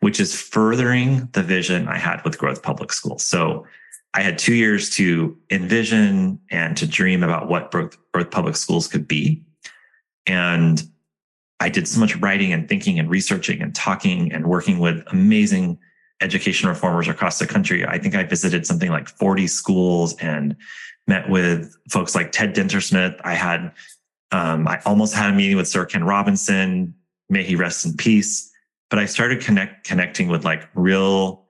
which 0.00 0.20
is 0.20 0.40
furthering 0.40 1.28
the 1.32 1.42
vision 1.42 1.88
I 1.88 1.98
had 1.98 2.22
with 2.24 2.38
Growth 2.38 2.62
Public 2.62 2.92
Schools. 2.92 3.24
So 3.24 3.66
I 4.14 4.22
had 4.22 4.38
two 4.38 4.54
years 4.54 4.90
to 4.90 5.36
envision 5.50 6.40
and 6.50 6.76
to 6.76 6.86
dream 6.86 7.22
about 7.22 7.48
what 7.48 7.70
Growth, 7.70 7.96
Growth 8.12 8.30
Public 8.30 8.56
Schools 8.56 8.88
could 8.88 9.06
be. 9.06 9.42
And 10.26 10.82
I 11.60 11.68
did 11.68 11.88
so 11.88 12.00
much 12.00 12.16
writing 12.16 12.52
and 12.52 12.68
thinking 12.68 12.98
and 12.98 13.08
researching 13.08 13.62
and 13.62 13.74
talking 13.74 14.32
and 14.32 14.46
working 14.46 14.78
with 14.78 15.02
amazing 15.08 15.78
education 16.20 16.68
reformers 16.68 17.08
across 17.08 17.38
the 17.38 17.46
country. 17.46 17.84
I 17.86 17.98
think 17.98 18.14
I 18.14 18.24
visited 18.24 18.66
something 18.66 18.90
like 18.90 19.08
40 19.08 19.46
schools 19.46 20.14
and 20.18 20.56
met 21.06 21.28
with 21.28 21.76
folks 21.90 22.14
like 22.14 22.32
Ted 22.32 22.54
Dintersmith. 22.54 23.20
I 23.24 23.34
had, 23.34 23.72
um, 24.32 24.66
I 24.66 24.80
almost 24.84 25.14
had 25.14 25.30
a 25.30 25.36
meeting 25.36 25.56
with 25.56 25.68
Sir 25.68 25.86
Ken 25.86 26.04
Robinson. 26.04 26.94
May 27.28 27.42
he 27.42 27.56
rest 27.56 27.84
in 27.86 27.96
peace 27.96 28.52
but 28.88 28.98
I 28.98 29.06
started 29.06 29.40
connect 29.40 29.84
connecting 29.84 30.28
with 30.28 30.44
like 30.44 30.68
real 30.74 31.44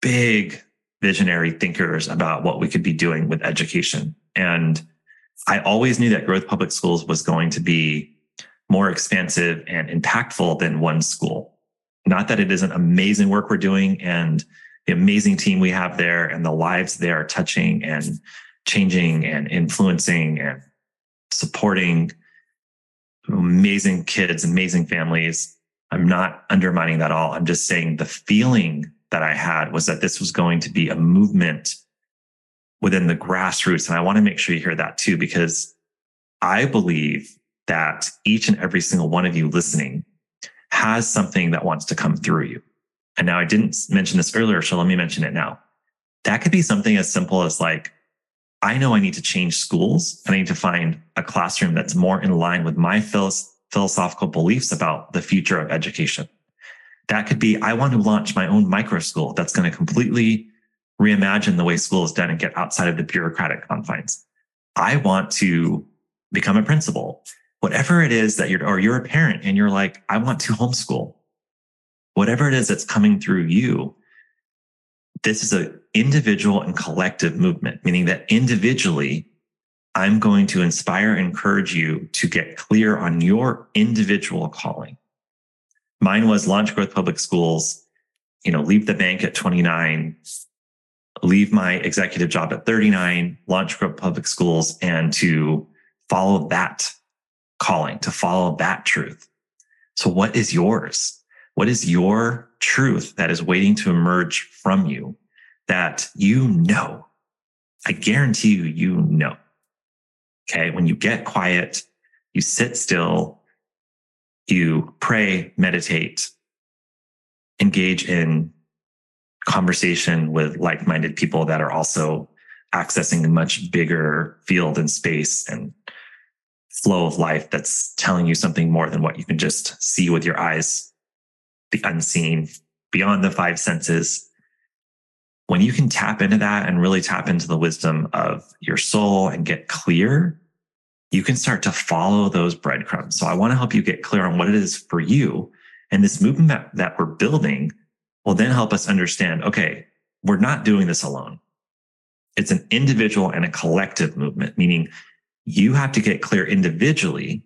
big 0.00 0.60
visionary 1.00 1.52
thinkers 1.52 2.08
about 2.08 2.42
what 2.42 2.60
we 2.60 2.68
could 2.68 2.82
be 2.82 2.92
doing 2.92 3.28
with 3.28 3.42
education. 3.42 4.14
And 4.34 4.82
I 5.46 5.60
always 5.60 5.98
knew 5.98 6.10
that 6.10 6.26
growth 6.26 6.46
public 6.46 6.72
schools 6.72 7.04
was 7.04 7.22
going 7.22 7.50
to 7.50 7.60
be 7.60 8.16
more 8.68 8.90
expansive 8.90 9.64
and 9.66 9.88
impactful 9.88 10.58
than 10.58 10.80
one 10.80 11.00
school. 11.00 11.54
Not 12.06 12.28
that 12.28 12.40
it 12.40 12.50
isn't 12.50 12.72
amazing 12.72 13.28
work 13.28 13.50
we're 13.50 13.56
doing 13.56 14.00
and 14.00 14.44
the 14.86 14.92
amazing 14.92 15.36
team 15.36 15.60
we 15.60 15.70
have 15.70 15.98
there 15.98 16.26
and 16.26 16.44
the 16.44 16.52
lives 16.52 16.96
they 16.96 17.10
are 17.10 17.24
touching 17.24 17.84
and 17.84 18.18
changing 18.66 19.24
and 19.24 19.50
influencing 19.50 20.38
and 20.38 20.62
supporting 21.30 22.10
amazing 23.28 24.04
kids, 24.04 24.44
amazing 24.44 24.86
families. 24.86 25.54
I'm 25.90 26.06
not 26.06 26.44
undermining 26.50 26.98
that 26.98 27.12
all. 27.12 27.32
I'm 27.32 27.46
just 27.46 27.66
saying 27.66 27.96
the 27.96 28.04
feeling 28.04 28.90
that 29.10 29.22
I 29.22 29.34
had 29.34 29.72
was 29.72 29.86
that 29.86 30.00
this 30.00 30.20
was 30.20 30.32
going 30.32 30.60
to 30.60 30.70
be 30.70 30.88
a 30.88 30.96
movement 30.96 31.74
within 32.80 33.06
the 33.06 33.16
grassroots. 33.16 33.88
And 33.88 33.96
I 33.96 34.00
want 34.00 34.16
to 34.16 34.22
make 34.22 34.38
sure 34.38 34.54
you 34.54 34.60
hear 34.60 34.74
that 34.74 34.98
too, 34.98 35.16
because 35.16 35.74
I 36.40 36.66
believe 36.66 37.36
that 37.68 38.10
each 38.24 38.48
and 38.48 38.58
every 38.58 38.80
single 38.80 39.08
one 39.08 39.24
of 39.24 39.36
you 39.36 39.48
listening 39.48 40.04
has 40.70 41.08
something 41.08 41.52
that 41.52 41.64
wants 41.64 41.84
to 41.86 41.94
come 41.94 42.16
through 42.16 42.44
you. 42.44 42.62
And 43.16 43.26
now 43.26 43.38
I 43.38 43.44
didn't 43.44 43.76
mention 43.88 44.16
this 44.16 44.34
earlier, 44.34 44.60
so 44.60 44.76
let 44.76 44.86
me 44.86 44.96
mention 44.96 45.24
it 45.24 45.32
now. 45.32 45.58
That 46.24 46.42
could 46.42 46.52
be 46.52 46.62
something 46.62 46.96
as 46.96 47.12
simple 47.12 47.42
as 47.42 47.60
like, 47.60 47.92
I 48.60 48.76
know 48.76 48.94
I 48.94 49.00
need 49.00 49.14
to 49.14 49.22
change 49.22 49.56
schools 49.56 50.20
and 50.26 50.34
I 50.34 50.38
need 50.38 50.48
to 50.48 50.54
find 50.54 51.00
a 51.16 51.22
classroom 51.22 51.74
that's 51.74 51.94
more 51.94 52.20
in 52.20 52.32
line 52.32 52.64
with 52.64 52.76
my 52.76 53.00
philosophical 53.00 54.26
beliefs 54.26 54.72
about 54.72 55.12
the 55.12 55.22
future 55.22 55.60
of 55.60 55.70
education. 55.70 56.28
That 57.08 57.26
could 57.26 57.38
be, 57.38 57.56
I 57.62 57.72
want 57.72 57.92
to 57.92 57.98
launch 57.98 58.34
my 58.34 58.46
own 58.46 58.68
micro 58.68 58.98
school 58.98 59.32
that's 59.32 59.52
going 59.52 59.70
to 59.70 59.76
completely 59.76 60.48
reimagine 61.00 61.56
the 61.56 61.64
way 61.64 61.76
school 61.76 62.04
is 62.04 62.12
done 62.12 62.30
and 62.30 62.38
get 62.38 62.56
outside 62.56 62.88
of 62.88 62.96
the 62.96 63.04
bureaucratic 63.04 63.66
confines. 63.66 64.26
I 64.76 64.96
want 64.96 65.30
to 65.32 65.86
become 66.32 66.56
a 66.56 66.62
principal. 66.62 67.24
Whatever 67.60 68.02
it 68.02 68.12
is 68.12 68.36
that 68.36 68.50
you're, 68.50 68.66
or 68.66 68.78
you're 68.78 68.96
a 68.96 69.04
parent 69.04 69.42
and 69.44 69.56
you're 69.56 69.70
like, 69.70 70.02
I 70.08 70.18
want 70.18 70.40
to 70.40 70.52
homeschool. 70.52 71.14
Whatever 72.14 72.48
it 72.48 72.54
is 72.54 72.68
that's 72.68 72.84
coming 72.84 73.20
through 73.20 73.44
you, 73.44 73.94
this 75.22 75.42
is 75.42 75.52
an 75.52 75.80
individual 75.94 76.62
and 76.62 76.76
collective 76.76 77.36
movement, 77.36 77.84
meaning 77.84 78.04
that 78.06 78.24
individually 78.28 79.26
I'm 79.94 80.20
going 80.20 80.46
to 80.48 80.62
inspire 80.62 81.16
encourage 81.16 81.74
you 81.74 82.08
to 82.12 82.28
get 82.28 82.56
clear 82.56 82.96
on 82.96 83.20
your 83.20 83.68
individual 83.74 84.48
calling. 84.48 84.96
Mine 86.00 86.28
was 86.28 86.46
launch 86.46 86.74
growth 86.74 86.94
public 86.94 87.18
schools, 87.18 87.84
you 88.44 88.52
know, 88.52 88.62
leave 88.62 88.86
the 88.86 88.94
bank 88.94 89.24
at 89.24 89.34
29, 89.34 90.16
leave 91.22 91.52
my 91.52 91.74
executive 91.74 92.28
job 92.28 92.52
at 92.52 92.64
39, 92.64 93.38
launch 93.48 93.78
growth 93.78 93.96
public 93.96 94.26
schools 94.26 94.78
and 94.80 95.12
to 95.14 95.66
follow 96.08 96.46
that 96.48 96.92
calling, 97.58 97.98
to 98.00 98.10
follow 98.10 98.56
that 98.56 98.84
truth. 98.84 99.28
So 99.96 100.08
what 100.08 100.36
is 100.36 100.54
yours? 100.54 101.22
What 101.54 101.68
is 101.68 101.90
your 101.90 102.48
truth 102.60 103.16
that 103.16 103.30
is 103.30 103.42
waiting 103.42 103.74
to 103.76 103.90
emerge 103.90 104.42
from 104.42 104.86
you 104.86 105.16
that 105.66 106.08
you 106.14 106.48
know? 106.48 107.06
I 107.86 107.92
guarantee 107.92 108.54
you, 108.54 108.64
you 108.64 108.96
know. 108.96 109.36
Okay. 110.50 110.70
When 110.70 110.86
you 110.86 110.94
get 110.94 111.24
quiet, 111.24 111.82
you 112.32 112.40
sit 112.40 112.76
still, 112.76 113.40
you 114.46 114.94
pray, 115.00 115.52
meditate, 115.56 116.30
engage 117.60 118.08
in 118.08 118.52
conversation 119.46 120.32
with 120.32 120.56
like 120.58 120.86
minded 120.86 121.16
people 121.16 121.44
that 121.46 121.60
are 121.60 121.72
also 121.72 122.28
accessing 122.74 123.24
a 123.24 123.28
much 123.28 123.70
bigger 123.70 124.38
field 124.44 124.78
and 124.78 124.90
space 124.90 125.48
and 125.48 125.72
flow 126.82 127.06
of 127.06 127.18
life 127.18 127.50
that's 127.50 127.94
telling 127.94 128.26
you 128.26 128.34
something 128.34 128.70
more 128.70 128.88
than 128.88 129.02
what 129.02 129.18
you 129.18 129.24
can 129.24 129.38
just 129.38 129.80
see 129.82 130.10
with 130.10 130.24
your 130.24 130.38
eyes, 130.38 130.92
the 131.70 131.80
unseen, 131.84 132.48
beyond 132.90 133.22
the 133.22 133.30
five 133.30 133.58
senses 133.58 134.28
when 135.48 135.62
you 135.62 135.72
can 135.72 135.88
tap 135.88 136.22
into 136.22 136.38
that 136.38 136.68
and 136.68 136.80
really 136.80 137.00
tap 137.00 137.28
into 137.28 137.48
the 137.48 137.56
wisdom 137.56 138.08
of 138.12 138.44
your 138.60 138.76
soul 138.76 139.28
and 139.28 139.46
get 139.46 139.66
clear, 139.66 140.38
you 141.10 141.22
can 141.22 141.36
start 141.36 141.62
to 141.62 141.72
follow 141.72 142.28
those 142.28 142.54
breadcrumbs. 142.54 143.18
So 143.18 143.26
I 143.26 143.34
want 143.34 143.52
to 143.52 143.56
help 143.56 143.72
you 143.72 143.82
get 143.82 144.02
clear 144.02 144.26
on 144.26 144.36
what 144.36 144.48
it 144.48 144.54
is 144.54 144.76
for 144.76 145.00
you. 145.00 145.50
And 145.90 146.04
this 146.04 146.20
movement 146.20 146.48
that, 146.48 146.70
that 146.74 146.98
we're 146.98 147.06
building 147.06 147.72
will 148.26 148.34
then 148.34 148.50
help 148.50 148.74
us 148.74 148.88
understand, 148.88 149.42
okay, 149.42 149.86
we're 150.22 150.36
not 150.36 150.66
doing 150.66 150.86
this 150.86 151.02
alone. 151.02 151.40
It's 152.36 152.50
an 152.50 152.66
individual 152.70 153.30
and 153.30 153.46
a 153.46 153.50
collective 153.50 154.18
movement, 154.18 154.58
meaning 154.58 154.88
you 155.48 155.72
have 155.72 155.92
to 155.92 156.00
get 156.00 156.20
clear 156.20 156.46
individually 156.46 157.42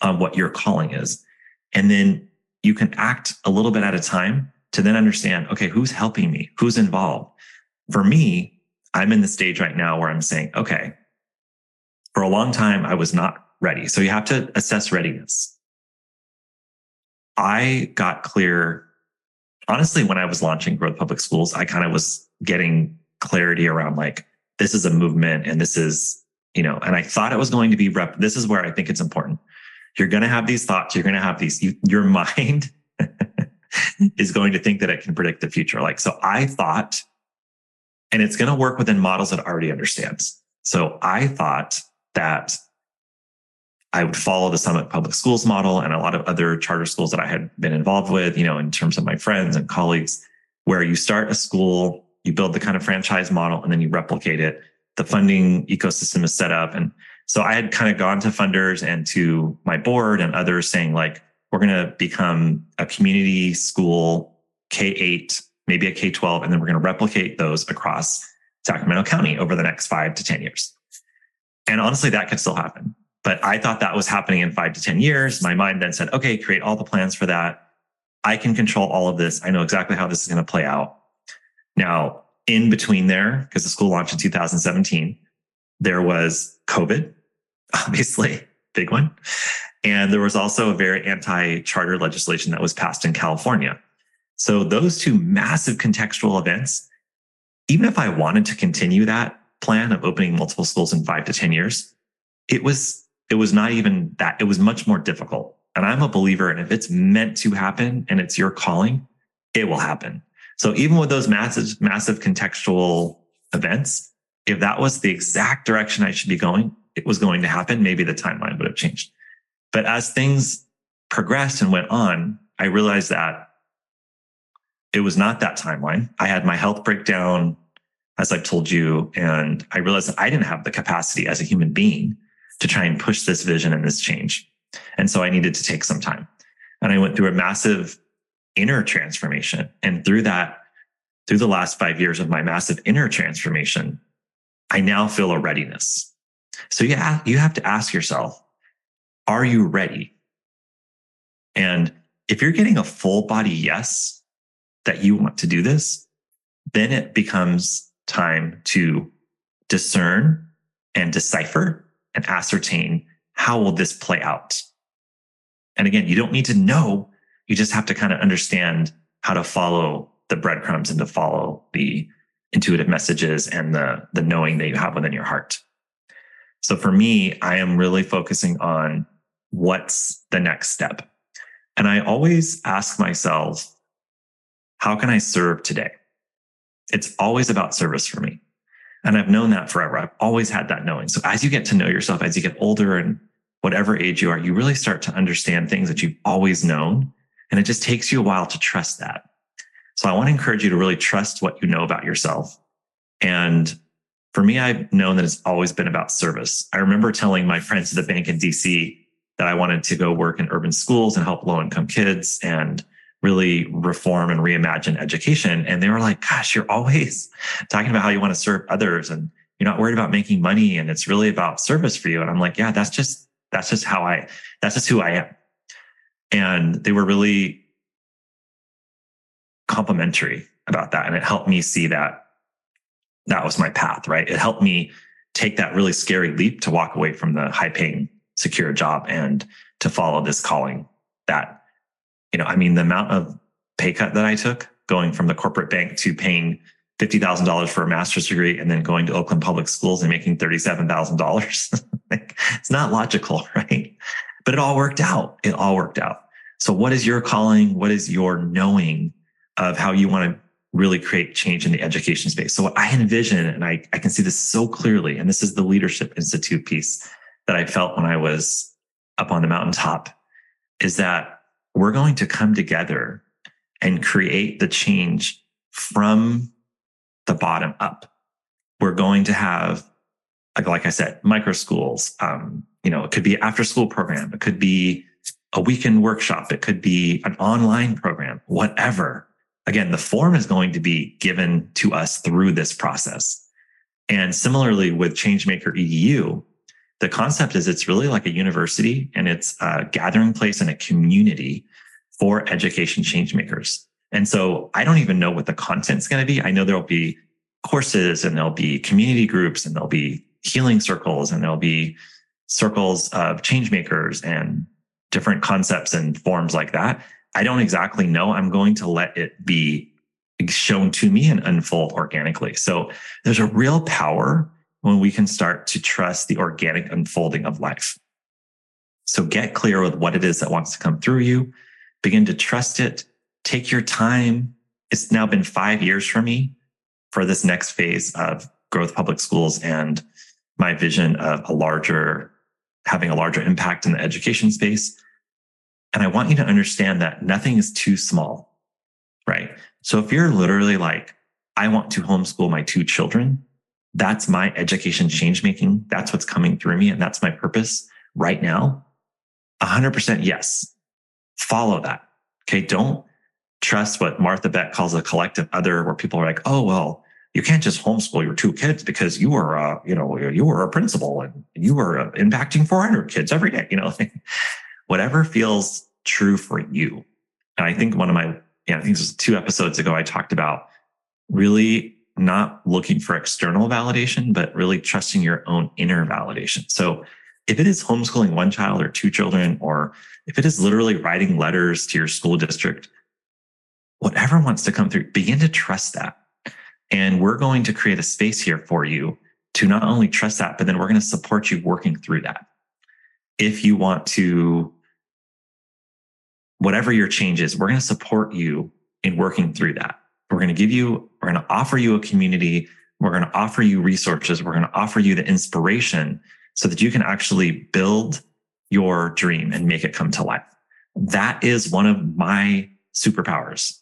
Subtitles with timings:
[0.00, 1.22] on what your calling is.
[1.74, 2.26] And then
[2.62, 6.30] you can act a little bit at a time to then understand, okay, who's helping
[6.30, 6.48] me?
[6.58, 7.30] Who's involved?
[7.90, 8.58] For me,
[8.94, 10.94] I'm in the stage right now where I'm saying, okay,
[12.14, 13.86] for a long time, I was not ready.
[13.86, 15.58] So you have to assess readiness.
[17.36, 18.86] I got clear.
[19.68, 23.96] Honestly, when I was launching Growth Public Schools, I kind of was getting clarity around
[23.96, 24.24] like,
[24.58, 26.21] this is a movement and this is
[26.54, 28.18] you know, and I thought it was going to be rep.
[28.18, 29.38] This is where I think it's important.
[29.98, 30.94] You're going to have these thoughts.
[30.94, 32.70] You're going to have these, you, your mind
[34.18, 35.80] is going to think that it can predict the future.
[35.80, 37.00] Like, so I thought,
[38.10, 40.40] and it's going to work within models that already understands.
[40.64, 41.80] So I thought
[42.14, 42.56] that
[43.92, 47.10] I would follow the Summit Public Schools model and a lot of other charter schools
[47.10, 50.26] that I had been involved with, you know, in terms of my friends and colleagues,
[50.64, 53.88] where you start a school, you build the kind of franchise model, and then you
[53.88, 54.62] replicate it.
[54.96, 56.74] The funding ecosystem is set up.
[56.74, 56.92] And
[57.26, 60.92] so I had kind of gone to funders and to my board and others saying,
[60.92, 64.38] like, we're going to become a community school,
[64.70, 68.26] K 8, maybe a K 12, and then we're going to replicate those across
[68.66, 70.74] Sacramento County over the next five to 10 years.
[71.66, 72.94] And honestly, that could still happen.
[73.24, 75.42] But I thought that was happening in five to 10 years.
[75.42, 77.68] My mind then said, okay, create all the plans for that.
[78.24, 79.40] I can control all of this.
[79.44, 80.98] I know exactly how this is going to play out.
[81.76, 85.18] Now, in between there, because the school launched in 2017,
[85.80, 87.12] there was COVID,
[87.86, 88.40] obviously,
[88.74, 89.14] big one.
[89.84, 93.78] And there was also a very anti charter legislation that was passed in California.
[94.36, 96.88] So those two massive contextual events,
[97.68, 101.32] even if I wanted to continue that plan of opening multiple schools in five to
[101.32, 101.94] 10 years,
[102.48, 104.36] it was it was not even that.
[104.40, 105.56] It was much more difficult.
[105.74, 106.50] And I'm a believer.
[106.50, 109.06] And if it's meant to happen and it's your calling,
[109.54, 110.22] it will happen.
[110.62, 113.18] So even with those massive, massive contextual
[113.52, 114.12] events,
[114.46, 117.82] if that was the exact direction I should be going, it was going to happen.
[117.82, 119.10] Maybe the timeline would have changed.
[119.72, 120.64] But as things
[121.10, 123.48] progressed and went on, I realized that
[124.92, 126.10] it was not that timeline.
[126.20, 127.56] I had my health breakdown,
[128.16, 131.44] as I've told you, and I realized that I didn't have the capacity as a
[131.44, 132.16] human being
[132.60, 134.48] to try and push this vision and this change.
[134.96, 136.28] And so I needed to take some time.
[136.80, 137.98] And I went through a massive
[138.56, 139.68] inner transformation.
[139.82, 140.58] And through that,
[141.26, 144.00] through the last five years of my massive inner transformation,
[144.70, 146.12] I now feel a readiness.
[146.70, 148.42] So yeah, you have to ask yourself,
[149.26, 150.14] are you ready?
[151.54, 151.92] And
[152.28, 154.22] if you're getting a full body yes
[154.84, 156.06] that you want to do this,
[156.72, 159.10] then it becomes time to
[159.68, 160.46] discern
[160.94, 161.84] and decipher
[162.14, 164.60] and ascertain how will this play out?
[165.76, 167.10] And again, you don't need to know.
[167.52, 171.62] You just have to kind of understand how to follow the breadcrumbs and to follow
[171.74, 172.08] the
[172.54, 175.60] intuitive messages and the, the knowing that you have within your heart.
[176.62, 179.04] So for me, I am really focusing on
[179.50, 181.12] what's the next step.
[181.76, 183.70] And I always ask myself,
[184.78, 185.90] how can I serve today?
[186.90, 188.40] It's always about service for me.
[189.04, 189.98] And I've known that forever.
[189.98, 191.08] I've always had that knowing.
[191.08, 193.20] So as you get to know yourself, as you get older and
[193.60, 197.12] whatever age you are, you really start to understand things that you've always known.
[197.52, 199.22] And it just takes you a while to trust that.
[199.94, 202.58] So I want to encourage you to really trust what you know about yourself.
[203.20, 203.72] And
[204.34, 206.68] for me, I've known that it's always been about service.
[206.72, 208.98] I remember telling my friends at the bank in DC
[209.38, 212.40] that I wanted to go work in urban schools and help low income kids.
[212.42, 212.84] And
[213.22, 215.64] really reform and reimagine education.
[215.66, 217.30] And they were like, gosh, you're always
[217.70, 220.76] talking about how you want to serve others and you're not worried about making money
[220.76, 222.20] and it's really about service for you.
[222.20, 224.28] And I'm like, yeah, that's just, that's just how I,
[224.60, 225.26] that's just who I am.
[226.32, 227.64] And they were really
[229.68, 231.06] complimentary about that.
[231.06, 232.24] And it helped me see that
[233.26, 234.28] that was my path, right?
[234.28, 234.90] It helped me
[235.34, 239.46] take that really scary leap to walk away from the high paying, secure job and
[239.80, 240.88] to follow this calling
[241.26, 241.62] that
[242.32, 243.38] you know, I mean, the amount of
[243.78, 246.58] pay cut that I took going from the corporate bank to paying
[246.98, 251.84] $50,000 for a master's degree and then going to Oakland public schools and making $37,000.
[252.10, 253.94] like, it's not logical, right?
[254.44, 255.38] But it all worked out.
[255.44, 256.21] It all worked out.
[256.62, 257.74] So what is your calling?
[257.74, 259.12] What is your knowing
[259.56, 260.40] of how you want to
[260.72, 262.54] really create change in the education space?
[262.54, 265.56] So what I envision, and I, I can see this so clearly, and this is
[265.56, 267.04] the leadership institute piece
[267.48, 268.72] that I felt when I was
[269.18, 270.08] up on the mountaintop
[270.78, 271.40] is that
[271.74, 273.24] we're going to come together
[273.80, 276.52] and create the change from
[277.26, 278.08] the bottom up.
[278.78, 279.84] We're going to have,
[280.64, 282.14] like, I said, micro schools.
[282.20, 284.32] Um, you know, it could be after school program.
[284.32, 285.06] It could be
[285.52, 286.52] a weekend workshop.
[286.52, 289.28] It could be an online program, whatever.
[289.66, 293.46] Again, the form is going to be given to us through this process.
[294.08, 296.42] And similarly with Changemaker EDU,
[297.00, 300.74] the concept is it's really like a university and it's a gathering place and a
[300.74, 301.64] community
[302.18, 303.84] for education changemakers.
[304.12, 306.40] And so I don't even know what the content's going to be.
[306.42, 307.18] I know there'll be
[307.66, 311.96] courses and there'll be community groups and there'll be healing circles and there'll be
[312.46, 314.66] circles of changemakers and
[315.12, 317.04] different concepts and forms like that.
[317.36, 318.32] I don't exactly know.
[318.32, 319.92] I'm going to let it be
[320.48, 322.54] shown to me and unfold organically.
[322.54, 322.90] So
[323.24, 327.96] there's a real power when we can start to trust the organic unfolding of life.
[329.06, 331.52] So get clear with what it is that wants to come through you.
[332.02, 333.04] Begin to trust it.
[333.44, 334.54] Take your time.
[334.90, 336.54] It's now been five years for me
[337.12, 340.02] for this next phase of growth public schools and
[340.58, 342.32] my vision of a larger,
[342.86, 344.98] having a larger impact in the education space.
[345.92, 348.58] And I want you to understand that nothing is too small,
[349.26, 349.50] right?
[349.82, 351.14] So if you're literally like,
[351.56, 353.44] I want to homeschool my two children,
[353.94, 355.84] that's my education change making.
[355.88, 356.88] That's what's coming through me.
[356.88, 358.86] And that's my purpose right now.
[359.62, 360.74] 100% yes.
[361.36, 362.02] Follow that.
[362.48, 362.62] Okay.
[362.62, 363.04] Don't
[363.60, 367.42] trust what Martha Beck calls a collective other, where people are like, oh, well, you
[367.42, 370.68] can't just homeschool your two kids because you are, a, you know, you were a
[370.68, 373.92] principal and you were uh, impacting 400 kids every day, you know,
[374.86, 377.04] whatever feels true for you.
[377.58, 380.02] And I think one of my, yeah, I think this was two episodes ago, I
[380.02, 380.68] talked about
[381.30, 386.70] really not looking for external validation, but really trusting your own inner validation.
[386.70, 387.04] So
[387.46, 389.92] if it is homeschooling one child or two children, or
[390.26, 392.88] if it is literally writing letters to your school district,
[393.98, 396.18] whatever wants to come through, begin to trust that.
[396.90, 399.16] And we're going to create a space here for you
[399.54, 402.46] to not only trust that, but then we're going to support you working through that.
[403.42, 404.72] If you want to,
[406.58, 408.70] whatever your change is, we're going to support you
[409.02, 409.98] in working through that.
[410.30, 412.68] We're going to give you, we're going to offer you a community.
[413.00, 414.44] We're going to offer you resources.
[414.44, 416.20] We're going to offer you the inspiration
[416.54, 418.22] so that you can actually build
[418.70, 420.44] your dream and make it come to life.
[420.94, 423.76] That is one of my superpowers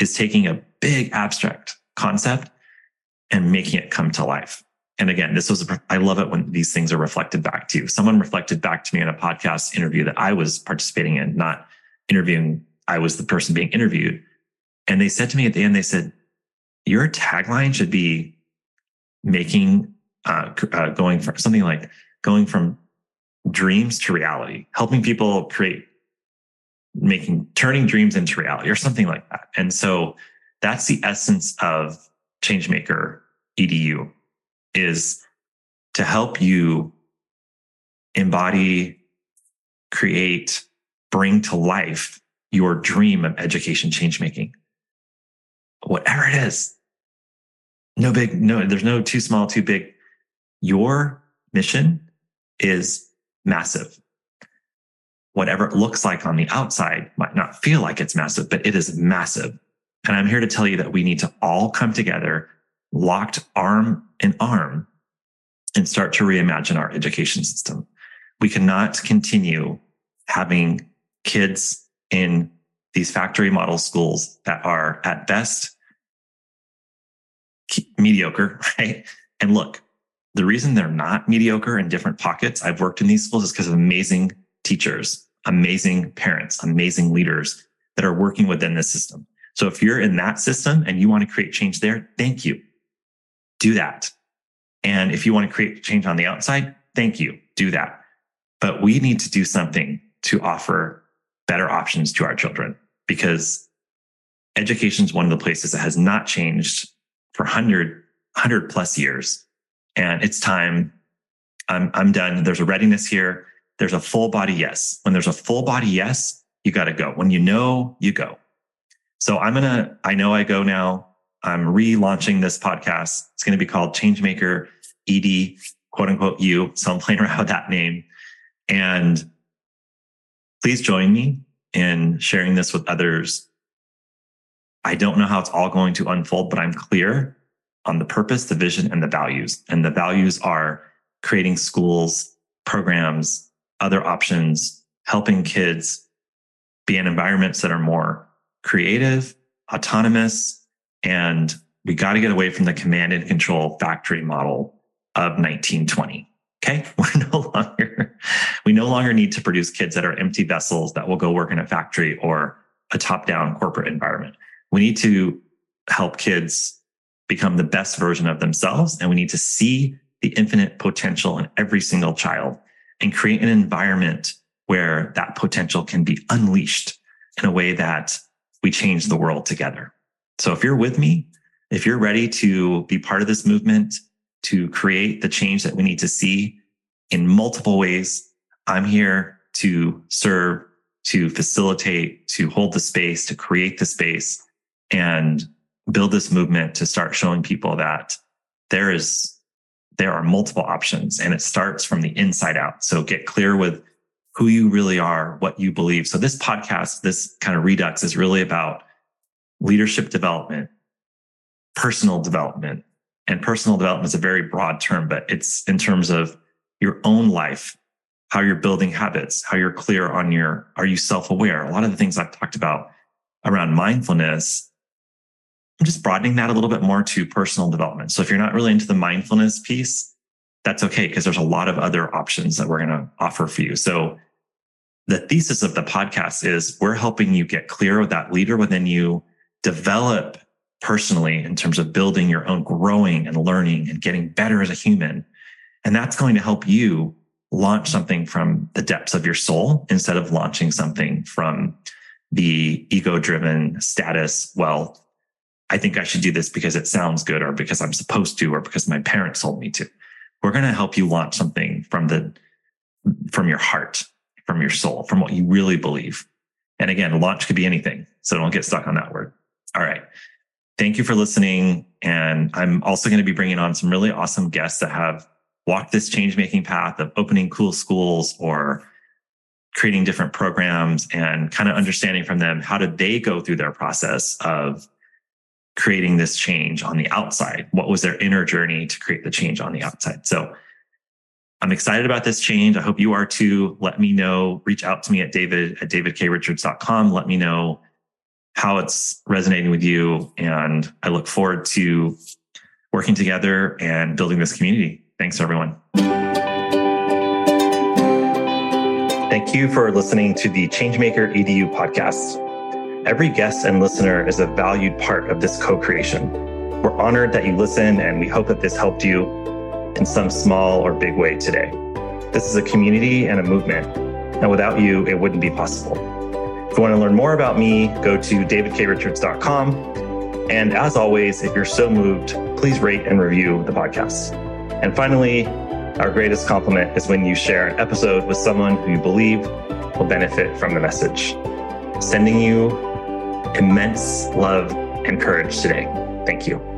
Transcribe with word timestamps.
is 0.00 0.12
taking 0.14 0.48
a 0.48 0.60
big 0.80 1.10
abstract 1.12 1.76
concept 1.94 2.50
and 3.30 3.52
making 3.52 3.78
it 3.78 3.92
come 3.92 4.10
to 4.12 4.24
life. 4.24 4.64
And 4.98 5.10
again, 5.10 5.34
this 5.34 5.48
was, 5.48 5.68
a, 5.68 5.80
I 5.90 5.98
love 5.98 6.18
it 6.18 6.28
when 6.28 6.50
these 6.50 6.72
things 6.72 6.92
are 6.92 6.98
reflected 6.98 7.42
back 7.42 7.68
to 7.68 7.78
you. 7.78 7.86
Someone 7.86 8.18
reflected 8.18 8.60
back 8.60 8.82
to 8.84 8.94
me 8.94 9.00
in 9.00 9.08
a 9.08 9.14
podcast 9.14 9.76
interview 9.76 10.04
that 10.04 10.18
I 10.18 10.32
was 10.32 10.58
participating 10.58 11.16
in, 11.16 11.36
not 11.36 11.68
interviewing. 12.08 12.64
I 12.88 12.98
was 12.98 13.16
the 13.16 13.22
person 13.22 13.54
being 13.54 13.70
interviewed. 13.70 14.22
And 14.88 15.00
they 15.00 15.08
said 15.08 15.30
to 15.30 15.36
me 15.36 15.46
at 15.46 15.52
the 15.52 15.62
end, 15.62 15.76
they 15.76 15.82
said, 15.82 16.12
your 16.84 17.08
tagline 17.08 17.74
should 17.74 17.90
be 17.90 18.36
making, 19.22 19.94
uh, 20.24 20.52
uh, 20.72 20.90
going 20.90 21.20
from 21.20 21.36
something 21.36 21.62
like 21.62 21.88
going 22.22 22.46
from 22.46 22.76
dreams 23.50 24.00
to 24.00 24.12
reality, 24.12 24.66
helping 24.72 25.02
people 25.02 25.44
create, 25.44 25.86
making, 26.94 27.46
turning 27.54 27.86
dreams 27.86 28.16
into 28.16 28.40
reality 28.40 28.68
or 28.68 28.74
something 28.74 29.06
like 29.06 29.28
that. 29.30 29.48
And 29.56 29.72
so 29.72 30.16
that's 30.60 30.86
the 30.86 31.00
essence 31.04 31.54
of 31.60 31.96
Changemaker 32.42 33.20
EDU 33.60 34.10
is 34.74 35.22
to 35.94 36.04
help 36.04 36.40
you 36.40 36.92
embody, 38.14 38.98
create, 39.90 40.64
bring 41.10 41.40
to 41.42 41.56
life 41.56 42.20
your 42.50 42.74
dream 42.74 43.24
of 43.24 43.34
education 43.38 43.90
change 43.90 44.20
making. 44.20 44.54
whatever 45.86 46.24
it 46.24 46.34
is. 46.34 46.74
No 47.96 48.12
big, 48.12 48.40
no, 48.40 48.66
there's 48.66 48.84
no 48.84 49.02
too 49.02 49.20
small, 49.20 49.46
too 49.46 49.62
big. 49.62 49.92
Your 50.60 51.22
mission 51.52 52.10
is 52.58 53.08
massive. 53.44 53.98
Whatever 55.32 55.66
it 55.66 55.74
looks 55.74 56.04
like 56.04 56.26
on 56.26 56.36
the 56.36 56.48
outside 56.48 57.10
might 57.16 57.34
not 57.34 57.56
feel 57.62 57.80
like 57.80 58.00
it's 58.00 58.16
massive, 58.16 58.48
but 58.48 58.66
it 58.66 58.74
is 58.74 58.96
massive. 58.96 59.58
And 60.06 60.16
I'm 60.16 60.26
here 60.26 60.40
to 60.40 60.46
tell 60.46 60.66
you 60.66 60.76
that 60.78 60.92
we 60.92 61.04
need 61.04 61.18
to 61.20 61.32
all 61.42 61.70
come 61.70 61.92
together, 61.92 62.48
locked 62.92 63.40
arm 63.54 64.02
in 64.20 64.34
arm, 64.40 64.86
and 65.76 65.88
start 65.88 66.12
to 66.14 66.24
reimagine 66.24 66.76
our 66.76 66.90
education 66.90 67.44
system. 67.44 67.86
We 68.40 68.48
cannot 68.48 69.02
continue 69.02 69.78
having 70.26 70.88
kids 71.24 71.86
in 72.10 72.50
these 72.94 73.10
factory 73.10 73.50
model 73.50 73.78
schools 73.78 74.38
that 74.44 74.64
are 74.64 75.00
at 75.04 75.26
best 75.26 75.76
mediocre, 77.98 78.60
right? 78.78 79.06
And 79.40 79.54
look, 79.54 79.82
the 80.34 80.44
reason 80.44 80.74
they're 80.74 80.88
not 80.88 81.28
mediocre 81.28 81.78
in 81.78 81.88
different 81.88 82.18
pockets, 82.18 82.62
I've 82.62 82.80
worked 82.80 83.00
in 83.00 83.06
these 83.06 83.26
schools 83.26 83.44
is 83.44 83.52
because 83.52 83.66
of 83.66 83.74
amazing 83.74 84.32
teachers, 84.64 85.26
amazing 85.46 86.12
parents, 86.12 86.62
amazing 86.62 87.12
leaders 87.12 87.66
that 87.96 88.04
are 88.04 88.14
working 88.14 88.46
within 88.46 88.74
the 88.74 88.82
system. 88.82 89.26
So 89.54 89.66
if 89.66 89.82
you're 89.82 90.00
in 90.00 90.16
that 90.16 90.38
system 90.38 90.84
and 90.86 91.00
you 91.00 91.08
want 91.08 91.26
to 91.26 91.32
create 91.32 91.52
change 91.52 91.80
there, 91.80 92.08
thank 92.16 92.44
you. 92.44 92.62
Do 93.58 93.74
that. 93.74 94.10
And 94.84 95.12
if 95.12 95.26
you 95.26 95.34
want 95.34 95.48
to 95.48 95.52
create 95.52 95.82
change 95.82 96.06
on 96.06 96.16
the 96.16 96.26
outside, 96.26 96.74
thank 96.94 97.18
you. 97.20 97.38
Do 97.56 97.70
that. 97.72 98.00
But 98.60 98.82
we 98.82 98.98
need 99.00 99.20
to 99.20 99.30
do 99.30 99.44
something 99.44 100.00
to 100.22 100.40
offer 100.40 101.04
better 101.46 101.68
options 101.70 102.12
to 102.14 102.24
our 102.24 102.34
children 102.34 102.76
because 103.06 103.68
education 104.56 105.04
is 105.04 105.14
one 105.14 105.24
of 105.24 105.30
the 105.30 105.42
places 105.42 105.72
that 105.72 105.78
has 105.78 105.96
not 105.96 106.26
changed 106.26 106.88
for 107.34 107.44
100, 107.44 108.02
100 108.34 108.70
plus 108.70 108.98
years. 108.98 109.44
And 109.96 110.22
it's 110.22 110.40
time. 110.40 110.92
I'm, 111.68 111.90
I'm 111.94 112.12
done. 112.12 112.42
There's 112.44 112.60
a 112.60 112.64
readiness 112.64 113.06
here. 113.06 113.46
There's 113.78 113.92
a 113.92 114.00
full 114.00 114.28
body 114.28 114.52
yes. 114.52 115.00
When 115.02 115.12
there's 115.12 115.26
a 115.26 115.32
full 115.32 115.62
body 115.62 115.88
yes, 115.88 116.42
you 116.64 116.72
got 116.72 116.84
to 116.84 116.92
go. 116.92 117.12
When 117.12 117.30
you 117.30 117.38
know, 117.38 117.96
you 118.00 118.12
go. 118.12 118.38
So 119.20 119.38
I'm 119.38 119.54
going 119.54 119.64
to, 119.64 119.96
I 120.04 120.14
know 120.14 120.34
I 120.34 120.44
go 120.44 120.62
now. 120.62 121.07
I'm 121.42 121.66
relaunching 121.66 122.40
this 122.40 122.58
podcast. 122.58 123.24
It's 123.34 123.44
going 123.44 123.56
to 123.56 123.64
be 123.64 123.70
called 123.70 123.94
Changemaker 123.94 124.66
ED, 125.08 125.56
quote 125.92 126.08
unquote, 126.08 126.40
you. 126.40 126.72
So 126.74 126.92
I'm 126.92 127.00
playing 127.00 127.20
around 127.20 127.38
with 127.38 127.48
that 127.48 127.70
name. 127.70 128.04
And 128.68 129.30
please 130.62 130.80
join 130.80 131.12
me 131.12 131.40
in 131.72 132.18
sharing 132.18 132.54
this 132.54 132.72
with 132.72 132.88
others. 132.88 133.48
I 134.84 134.94
don't 134.94 135.18
know 135.18 135.26
how 135.26 135.40
it's 135.40 135.50
all 135.50 135.70
going 135.70 135.94
to 135.94 136.08
unfold, 136.08 136.50
but 136.50 136.58
I'm 136.58 136.72
clear 136.72 137.36
on 137.84 137.98
the 137.98 138.04
purpose, 138.04 138.46
the 138.46 138.54
vision, 138.54 138.90
and 138.92 139.02
the 139.02 139.06
values. 139.06 139.62
And 139.68 139.84
the 139.84 139.90
values 139.90 140.40
are 140.40 140.82
creating 141.22 141.56
schools, 141.56 142.36
programs, 142.64 143.50
other 143.80 144.04
options, 144.06 144.82
helping 145.04 145.42
kids 145.42 146.06
be 146.86 146.96
in 146.96 147.06
environments 147.06 147.60
that 147.62 147.70
are 147.70 147.78
more 147.78 148.28
creative, 148.62 149.34
autonomous, 149.72 150.57
and 151.08 151.54
we 151.86 151.94
got 151.94 152.12
to 152.12 152.20
get 152.20 152.30
away 152.30 152.50
from 152.50 152.66
the 152.66 152.74
command 152.74 153.14
and 153.14 153.26
control 153.26 153.78
factory 153.78 154.22
model 154.22 154.74
of 155.14 155.32
1920. 155.32 156.28
Okay. 156.62 156.84
We're 156.98 157.28
no 157.30 157.50
longer, 157.54 158.16
we 158.66 158.72
no 158.72 158.88
longer 158.88 159.14
need 159.14 159.32
to 159.32 159.40
produce 159.40 159.70
kids 159.70 159.94
that 159.94 160.04
are 160.04 160.18
empty 160.18 160.44
vessels 160.44 160.92
that 160.92 161.08
will 161.08 161.16
go 161.16 161.32
work 161.32 161.50
in 161.50 161.58
a 161.58 161.66
factory 161.66 162.18
or 162.18 162.58
a 162.92 162.98
top 162.98 163.26
down 163.26 163.58
corporate 163.58 163.88
environment. 163.88 164.36
We 164.70 164.80
need 164.80 164.98
to 164.98 165.40
help 165.88 166.18
kids 166.18 166.78
become 167.26 167.56
the 167.56 167.64
best 167.64 167.98
version 167.98 168.26
of 168.26 168.40
themselves. 168.40 168.98
And 169.00 169.08
we 169.08 169.16
need 169.16 169.30
to 169.30 169.38
see 169.38 169.96
the 170.20 170.28
infinite 170.30 170.78
potential 170.78 171.38
in 171.38 171.48
every 171.56 171.80
single 171.80 172.12
child 172.12 172.58
and 173.00 173.14
create 173.14 173.42
an 173.42 173.48
environment 173.48 174.34
where 174.66 175.12
that 175.14 175.36
potential 175.36 175.84
can 175.84 176.04
be 176.04 176.18
unleashed 176.28 176.98
in 177.38 177.48
a 177.48 177.52
way 177.52 177.72
that 177.72 178.18
we 178.62 178.70
change 178.70 179.06
the 179.06 179.16
world 179.16 179.46
together. 179.46 179.92
So 180.38 180.52
if 180.52 180.62
you're 180.62 180.76
with 180.76 180.98
me, 180.98 181.26
if 181.70 181.84
you're 181.84 181.98
ready 181.98 182.28
to 182.28 182.84
be 182.84 182.98
part 182.98 183.22
of 183.22 183.28
this 183.28 183.46
movement, 183.46 183.94
to 184.42 184.68
create 184.70 185.20
the 185.20 185.28
change 185.28 185.62
that 185.62 185.74
we 185.74 185.82
need 185.82 185.98
to 185.98 186.08
see 186.08 186.58
in 187.10 187.26
multiple 187.26 187.78
ways. 187.78 188.30
I'm 188.66 188.84
here 188.84 189.38
to 189.54 190.02
serve, 190.08 190.64
to 191.04 191.30
facilitate, 191.30 192.28
to 192.28 192.50
hold 192.50 192.72
the 192.72 192.80
space, 192.80 193.26
to 193.26 193.34
create 193.34 193.78
the 193.78 193.86
space 193.86 194.42
and 194.90 195.44
build 195.90 196.12
this 196.12 196.30
movement 196.30 196.74
to 196.76 196.86
start 196.86 197.14
showing 197.14 197.42
people 197.42 197.76
that 197.76 198.16
there 198.70 198.90
is 198.90 199.34
there 199.96 200.12
are 200.12 200.22
multiple 200.22 200.62
options 200.62 201.18
and 201.18 201.34
it 201.34 201.42
starts 201.42 201.84
from 201.84 202.02
the 202.02 202.16
inside 202.16 202.56
out. 202.56 202.84
So 202.84 203.02
get 203.02 203.26
clear 203.26 203.56
with 203.56 203.82
who 204.36 204.46
you 204.46 204.68
really 204.68 204.98
are, 204.98 205.36
what 205.40 205.58
you 205.58 205.72
believe. 205.72 206.06
So 206.06 206.18
this 206.18 206.38
podcast, 206.38 207.00
this 207.00 207.36
kind 207.40 207.58
of 207.58 207.64
redux 207.64 208.04
is 208.04 208.16
really 208.16 208.40
about 208.40 208.84
leadership 209.60 210.10
development, 210.10 210.70
personal 211.74 212.20
development. 212.20 212.84
And 213.26 213.42
personal 213.42 213.76
development 213.76 214.06
is 214.06 214.14
a 214.14 214.18
very 214.18 214.42
broad 214.42 214.80
term, 214.80 215.06
but 215.06 215.26
it's 215.28 215.62
in 215.68 215.76
terms 215.76 216.08
of 216.08 216.36
your 216.80 216.98
own 217.04 217.28
life, 217.28 217.76
how 218.30 218.40
you're 218.40 218.56
building 218.56 218.90
habits, 218.90 219.44
how 219.44 219.56
you're 219.56 219.72
clear 219.72 220.08
on 220.08 220.32
your, 220.32 220.66
are 220.76 220.86
you 220.86 220.96
self 220.96 221.30
aware? 221.30 221.64
A 221.64 221.70
lot 221.70 221.84
of 221.84 221.90
the 221.90 221.96
things 221.96 222.16
I've 222.16 222.30
talked 222.30 222.56
about 222.56 222.90
around 223.44 223.74
mindfulness, 223.74 224.70
I'm 225.78 225.84
just 225.84 226.02
broadening 226.02 226.36
that 226.36 226.50
a 226.50 226.52
little 226.54 226.70
bit 226.70 226.82
more 226.82 227.02
to 227.02 227.26
personal 227.26 227.70
development. 227.70 228.12
So 228.12 228.22
if 228.22 228.30
you're 228.30 228.38
not 228.38 228.54
really 228.54 228.72
into 228.72 228.86
the 228.86 228.94
mindfulness 228.94 229.60
piece, 229.60 230.14
that's 230.64 230.82
okay 230.82 231.06
because 231.06 231.24
there's 231.24 231.36
a 231.36 231.42
lot 231.42 231.68
of 231.68 231.78
other 231.78 232.14
options 232.14 232.56
that 232.56 232.68
we're 232.68 232.78
going 232.78 232.88
to 232.90 233.08
offer 233.18 233.46
for 233.46 233.62
you. 233.62 233.76
So 233.76 234.18
the 235.06 235.20
thesis 235.20 235.62
of 235.62 235.74
the 235.74 235.82
podcast 235.82 236.44
is 236.44 236.76
we're 236.80 236.94
helping 236.94 237.32
you 237.32 237.44
get 237.44 237.68
clear 237.68 238.00
with 238.00 238.10
that 238.10 238.32
leader 238.32 238.56
within 238.56 238.86
you, 238.86 239.22
develop 239.62 240.38
personally 240.80 241.42
in 241.42 241.56
terms 241.56 241.78
of 241.78 241.92
building 241.92 242.28
your 242.28 242.46
own 242.48 242.62
growing 242.62 243.26
and 243.26 243.36
learning 243.36 243.88
and 243.88 244.00
getting 244.00 244.28
better 244.28 244.62
as 244.62 244.70
a 244.70 244.74
human. 244.74 245.24
And 245.84 245.94
that's 245.94 246.16
going 246.16 246.34
to 246.34 246.40
help 246.40 246.66
you 246.66 247.14
launch 247.50 247.88
something 247.88 248.26
from 248.26 248.68
the 248.74 248.82
depths 248.82 249.14
of 249.14 249.24
your 249.24 249.34
soul 249.34 249.86
instead 249.90 250.16
of 250.16 250.32
launching 250.32 250.70
something 250.70 251.24
from 251.24 251.76
the 252.30 252.86
ego 252.90 253.18
driven 253.18 253.80
status. 253.80 254.52
Well, 254.54 255.04
I 255.70 255.78
think 255.78 255.96
I 255.96 256.04
should 256.04 256.20
do 256.20 256.32
this 256.32 256.48
because 256.48 256.76
it 256.76 256.86
sounds 256.86 257.24
good 257.24 257.42
or 257.42 257.52
because 257.52 257.80
I'm 257.80 257.92
supposed 257.92 258.38
to 258.38 258.54
or 258.54 258.60
because 258.60 258.88
my 258.88 259.00
parents 259.00 259.40
told 259.40 259.58
me 259.58 259.70
to. 259.70 259.88
We're 260.42 260.52
going 260.52 260.64
to 260.64 260.72
help 260.72 260.96
you 260.96 261.08
launch 261.08 261.34
something 261.34 261.84
from 261.90 262.08
the, 262.08 262.32
from 263.32 263.48
your 263.48 263.58
heart, 263.58 264.04
from 264.46 264.60
your 264.60 264.70
soul, 264.70 265.02
from 265.04 265.20
what 265.20 265.32
you 265.32 265.44
really 265.44 265.76
believe. 265.76 266.26
And 266.78 266.90
again, 266.90 267.18
launch 267.20 267.46
could 267.46 267.56
be 267.56 267.66
anything. 267.66 268.06
So 268.22 268.36
don't 268.36 268.52
get 268.52 268.64
stuck 268.64 268.86
on 268.86 268.94
that 268.94 269.12
word. 269.12 269.32
All 269.74 269.82
right. 269.82 270.02
Thank 270.78 270.96
you 270.96 271.04
for 271.04 271.14
listening. 271.14 271.86
And 272.02 272.50
I'm 272.54 272.82
also 272.84 273.08
going 273.08 273.18
to 273.18 273.24
be 273.24 273.32
bringing 273.32 273.58
on 273.58 273.74
some 273.74 273.90
really 273.90 274.10
awesome 274.10 274.48
guests 274.48 274.80
that 274.80 274.90
have 274.90 275.26
walked 275.66 275.92
this 275.92 276.08
change 276.08 276.36
making 276.36 276.64
path 276.64 276.98
of 277.00 277.12
opening 277.16 277.50
cool 277.50 277.72
schools 277.72 278.34
or 278.38 278.88
creating 279.74 280.04
different 280.04 280.32
programs 280.32 281.06
and 281.12 281.50
kind 281.50 281.68
of 281.68 281.76
understanding 281.76 282.24
from 282.24 282.38
them 282.38 282.60
how 282.60 282.78
did 282.78 282.98
they 282.98 283.20
go 283.20 283.40
through 283.40 283.56
their 283.56 283.70
process 283.70 284.36
of 284.40 284.88
creating 285.76 286.16
this 286.16 286.36
change 286.36 286.82
on 286.82 286.96
the 286.96 287.08
outside? 287.10 287.68
What 287.72 287.88
was 287.88 288.02
their 288.02 288.16
inner 288.16 288.44
journey 288.44 288.86
to 288.86 288.98
create 288.98 289.24
the 289.24 289.30
change 289.30 289.60
on 289.60 289.72
the 289.72 289.82
outside? 289.82 290.26
So 290.26 290.54
I'm 291.60 291.72
excited 291.72 292.06
about 292.06 292.24
this 292.24 292.40
change. 292.40 292.76
I 292.76 292.80
hope 292.80 292.98
you 292.98 293.12
are 293.12 293.26
too. 293.26 293.76
Let 293.80 294.00
me 294.00 294.12
know. 294.12 294.62
Reach 294.64 294.84
out 294.84 295.02
to 295.04 295.12
me 295.12 295.20
at 295.20 295.32
david 295.32 295.78
at 295.80 295.90
davidkrichards.com. 295.90 297.12
Let 297.12 297.26
me 297.26 297.36
know 297.36 297.80
how 298.58 298.76
it's 298.78 299.22
resonating 299.28 299.70
with 299.70 299.84
you. 299.84 300.32
And 300.36 300.92
I 301.04 301.10
look 301.10 301.28
forward 301.28 301.64
to 301.66 302.18
working 302.92 303.14
together 303.14 303.80
and 303.80 304.16
building 304.16 304.40
this 304.40 304.56
community. 304.56 305.04
Thanks, 305.16 305.40
everyone. 305.40 305.76
Thank 309.30 309.54
you 309.54 309.72
for 309.72 309.92
listening 309.92 310.34
to 310.34 310.48
the 310.48 310.66
Changemaker 310.68 311.32
EDU 311.36 311.72
podcast. 311.72 312.36
Every 313.06 313.28
guest 313.28 313.64
and 313.64 313.78
listener 313.78 314.26
is 314.26 314.40
a 314.40 314.46
valued 314.46 314.98
part 314.98 315.30
of 315.30 315.40
this 315.40 315.62
co 315.62 315.78
creation. 315.78 316.32
We're 316.82 316.98
honored 316.98 317.32
that 317.34 317.46
you 317.46 317.54
listen, 317.54 318.00
and 318.00 318.18
we 318.18 318.26
hope 318.26 318.48
that 318.48 318.60
this 318.60 318.76
helped 318.76 319.04
you 319.04 319.30
in 319.94 320.04
some 320.04 320.30
small 320.30 320.80
or 320.80 320.92
big 320.92 321.14
way 321.14 321.36
today. 321.36 321.70
This 322.32 322.46
is 322.46 322.56
a 322.56 322.62
community 322.62 323.28
and 323.28 323.38
a 323.38 323.44
movement, 323.44 323.86
and 323.96 324.50
without 324.50 324.80
you, 324.80 325.06
it 325.06 325.20
wouldn't 325.20 325.40
be 325.40 325.50
possible. 325.50 326.17
If 326.70 326.76
you 326.76 326.82
want 326.82 326.94
to 326.94 326.98
learn 326.98 327.14
more 327.14 327.32
about 327.32 327.58
me, 327.58 327.88
go 328.02 328.20
to 328.20 328.44
davidkrichards.com. 328.44 330.50
And 330.50 330.74
as 330.74 330.96
always, 330.96 331.42
if 331.42 331.54
you're 331.54 331.64
so 331.64 331.90
moved, 331.90 332.30
please 332.56 332.80
rate 332.80 333.06
and 333.06 333.20
review 333.20 333.64
the 333.64 333.72
podcast. 333.72 334.32
And 334.82 334.94
finally, 334.94 335.46
our 335.98 336.10
greatest 336.10 336.46
compliment 336.46 336.96
is 336.96 337.08
when 337.08 337.24
you 337.24 337.34
share 337.34 337.68
an 337.68 337.80
episode 337.80 338.24
with 338.24 338.36
someone 338.36 338.76
who 338.76 338.92
you 338.92 338.98
believe 338.98 339.40
will 339.98 340.06
benefit 340.06 340.56
from 340.58 340.74
the 340.74 340.80
message. 340.80 341.34
Sending 342.02 342.40
you 342.40 342.70
immense 343.54 344.26
love 344.28 344.70
and 344.72 345.20
courage 345.20 345.60
today. 345.60 345.84
Thank 346.26 346.46
you. 346.46 346.77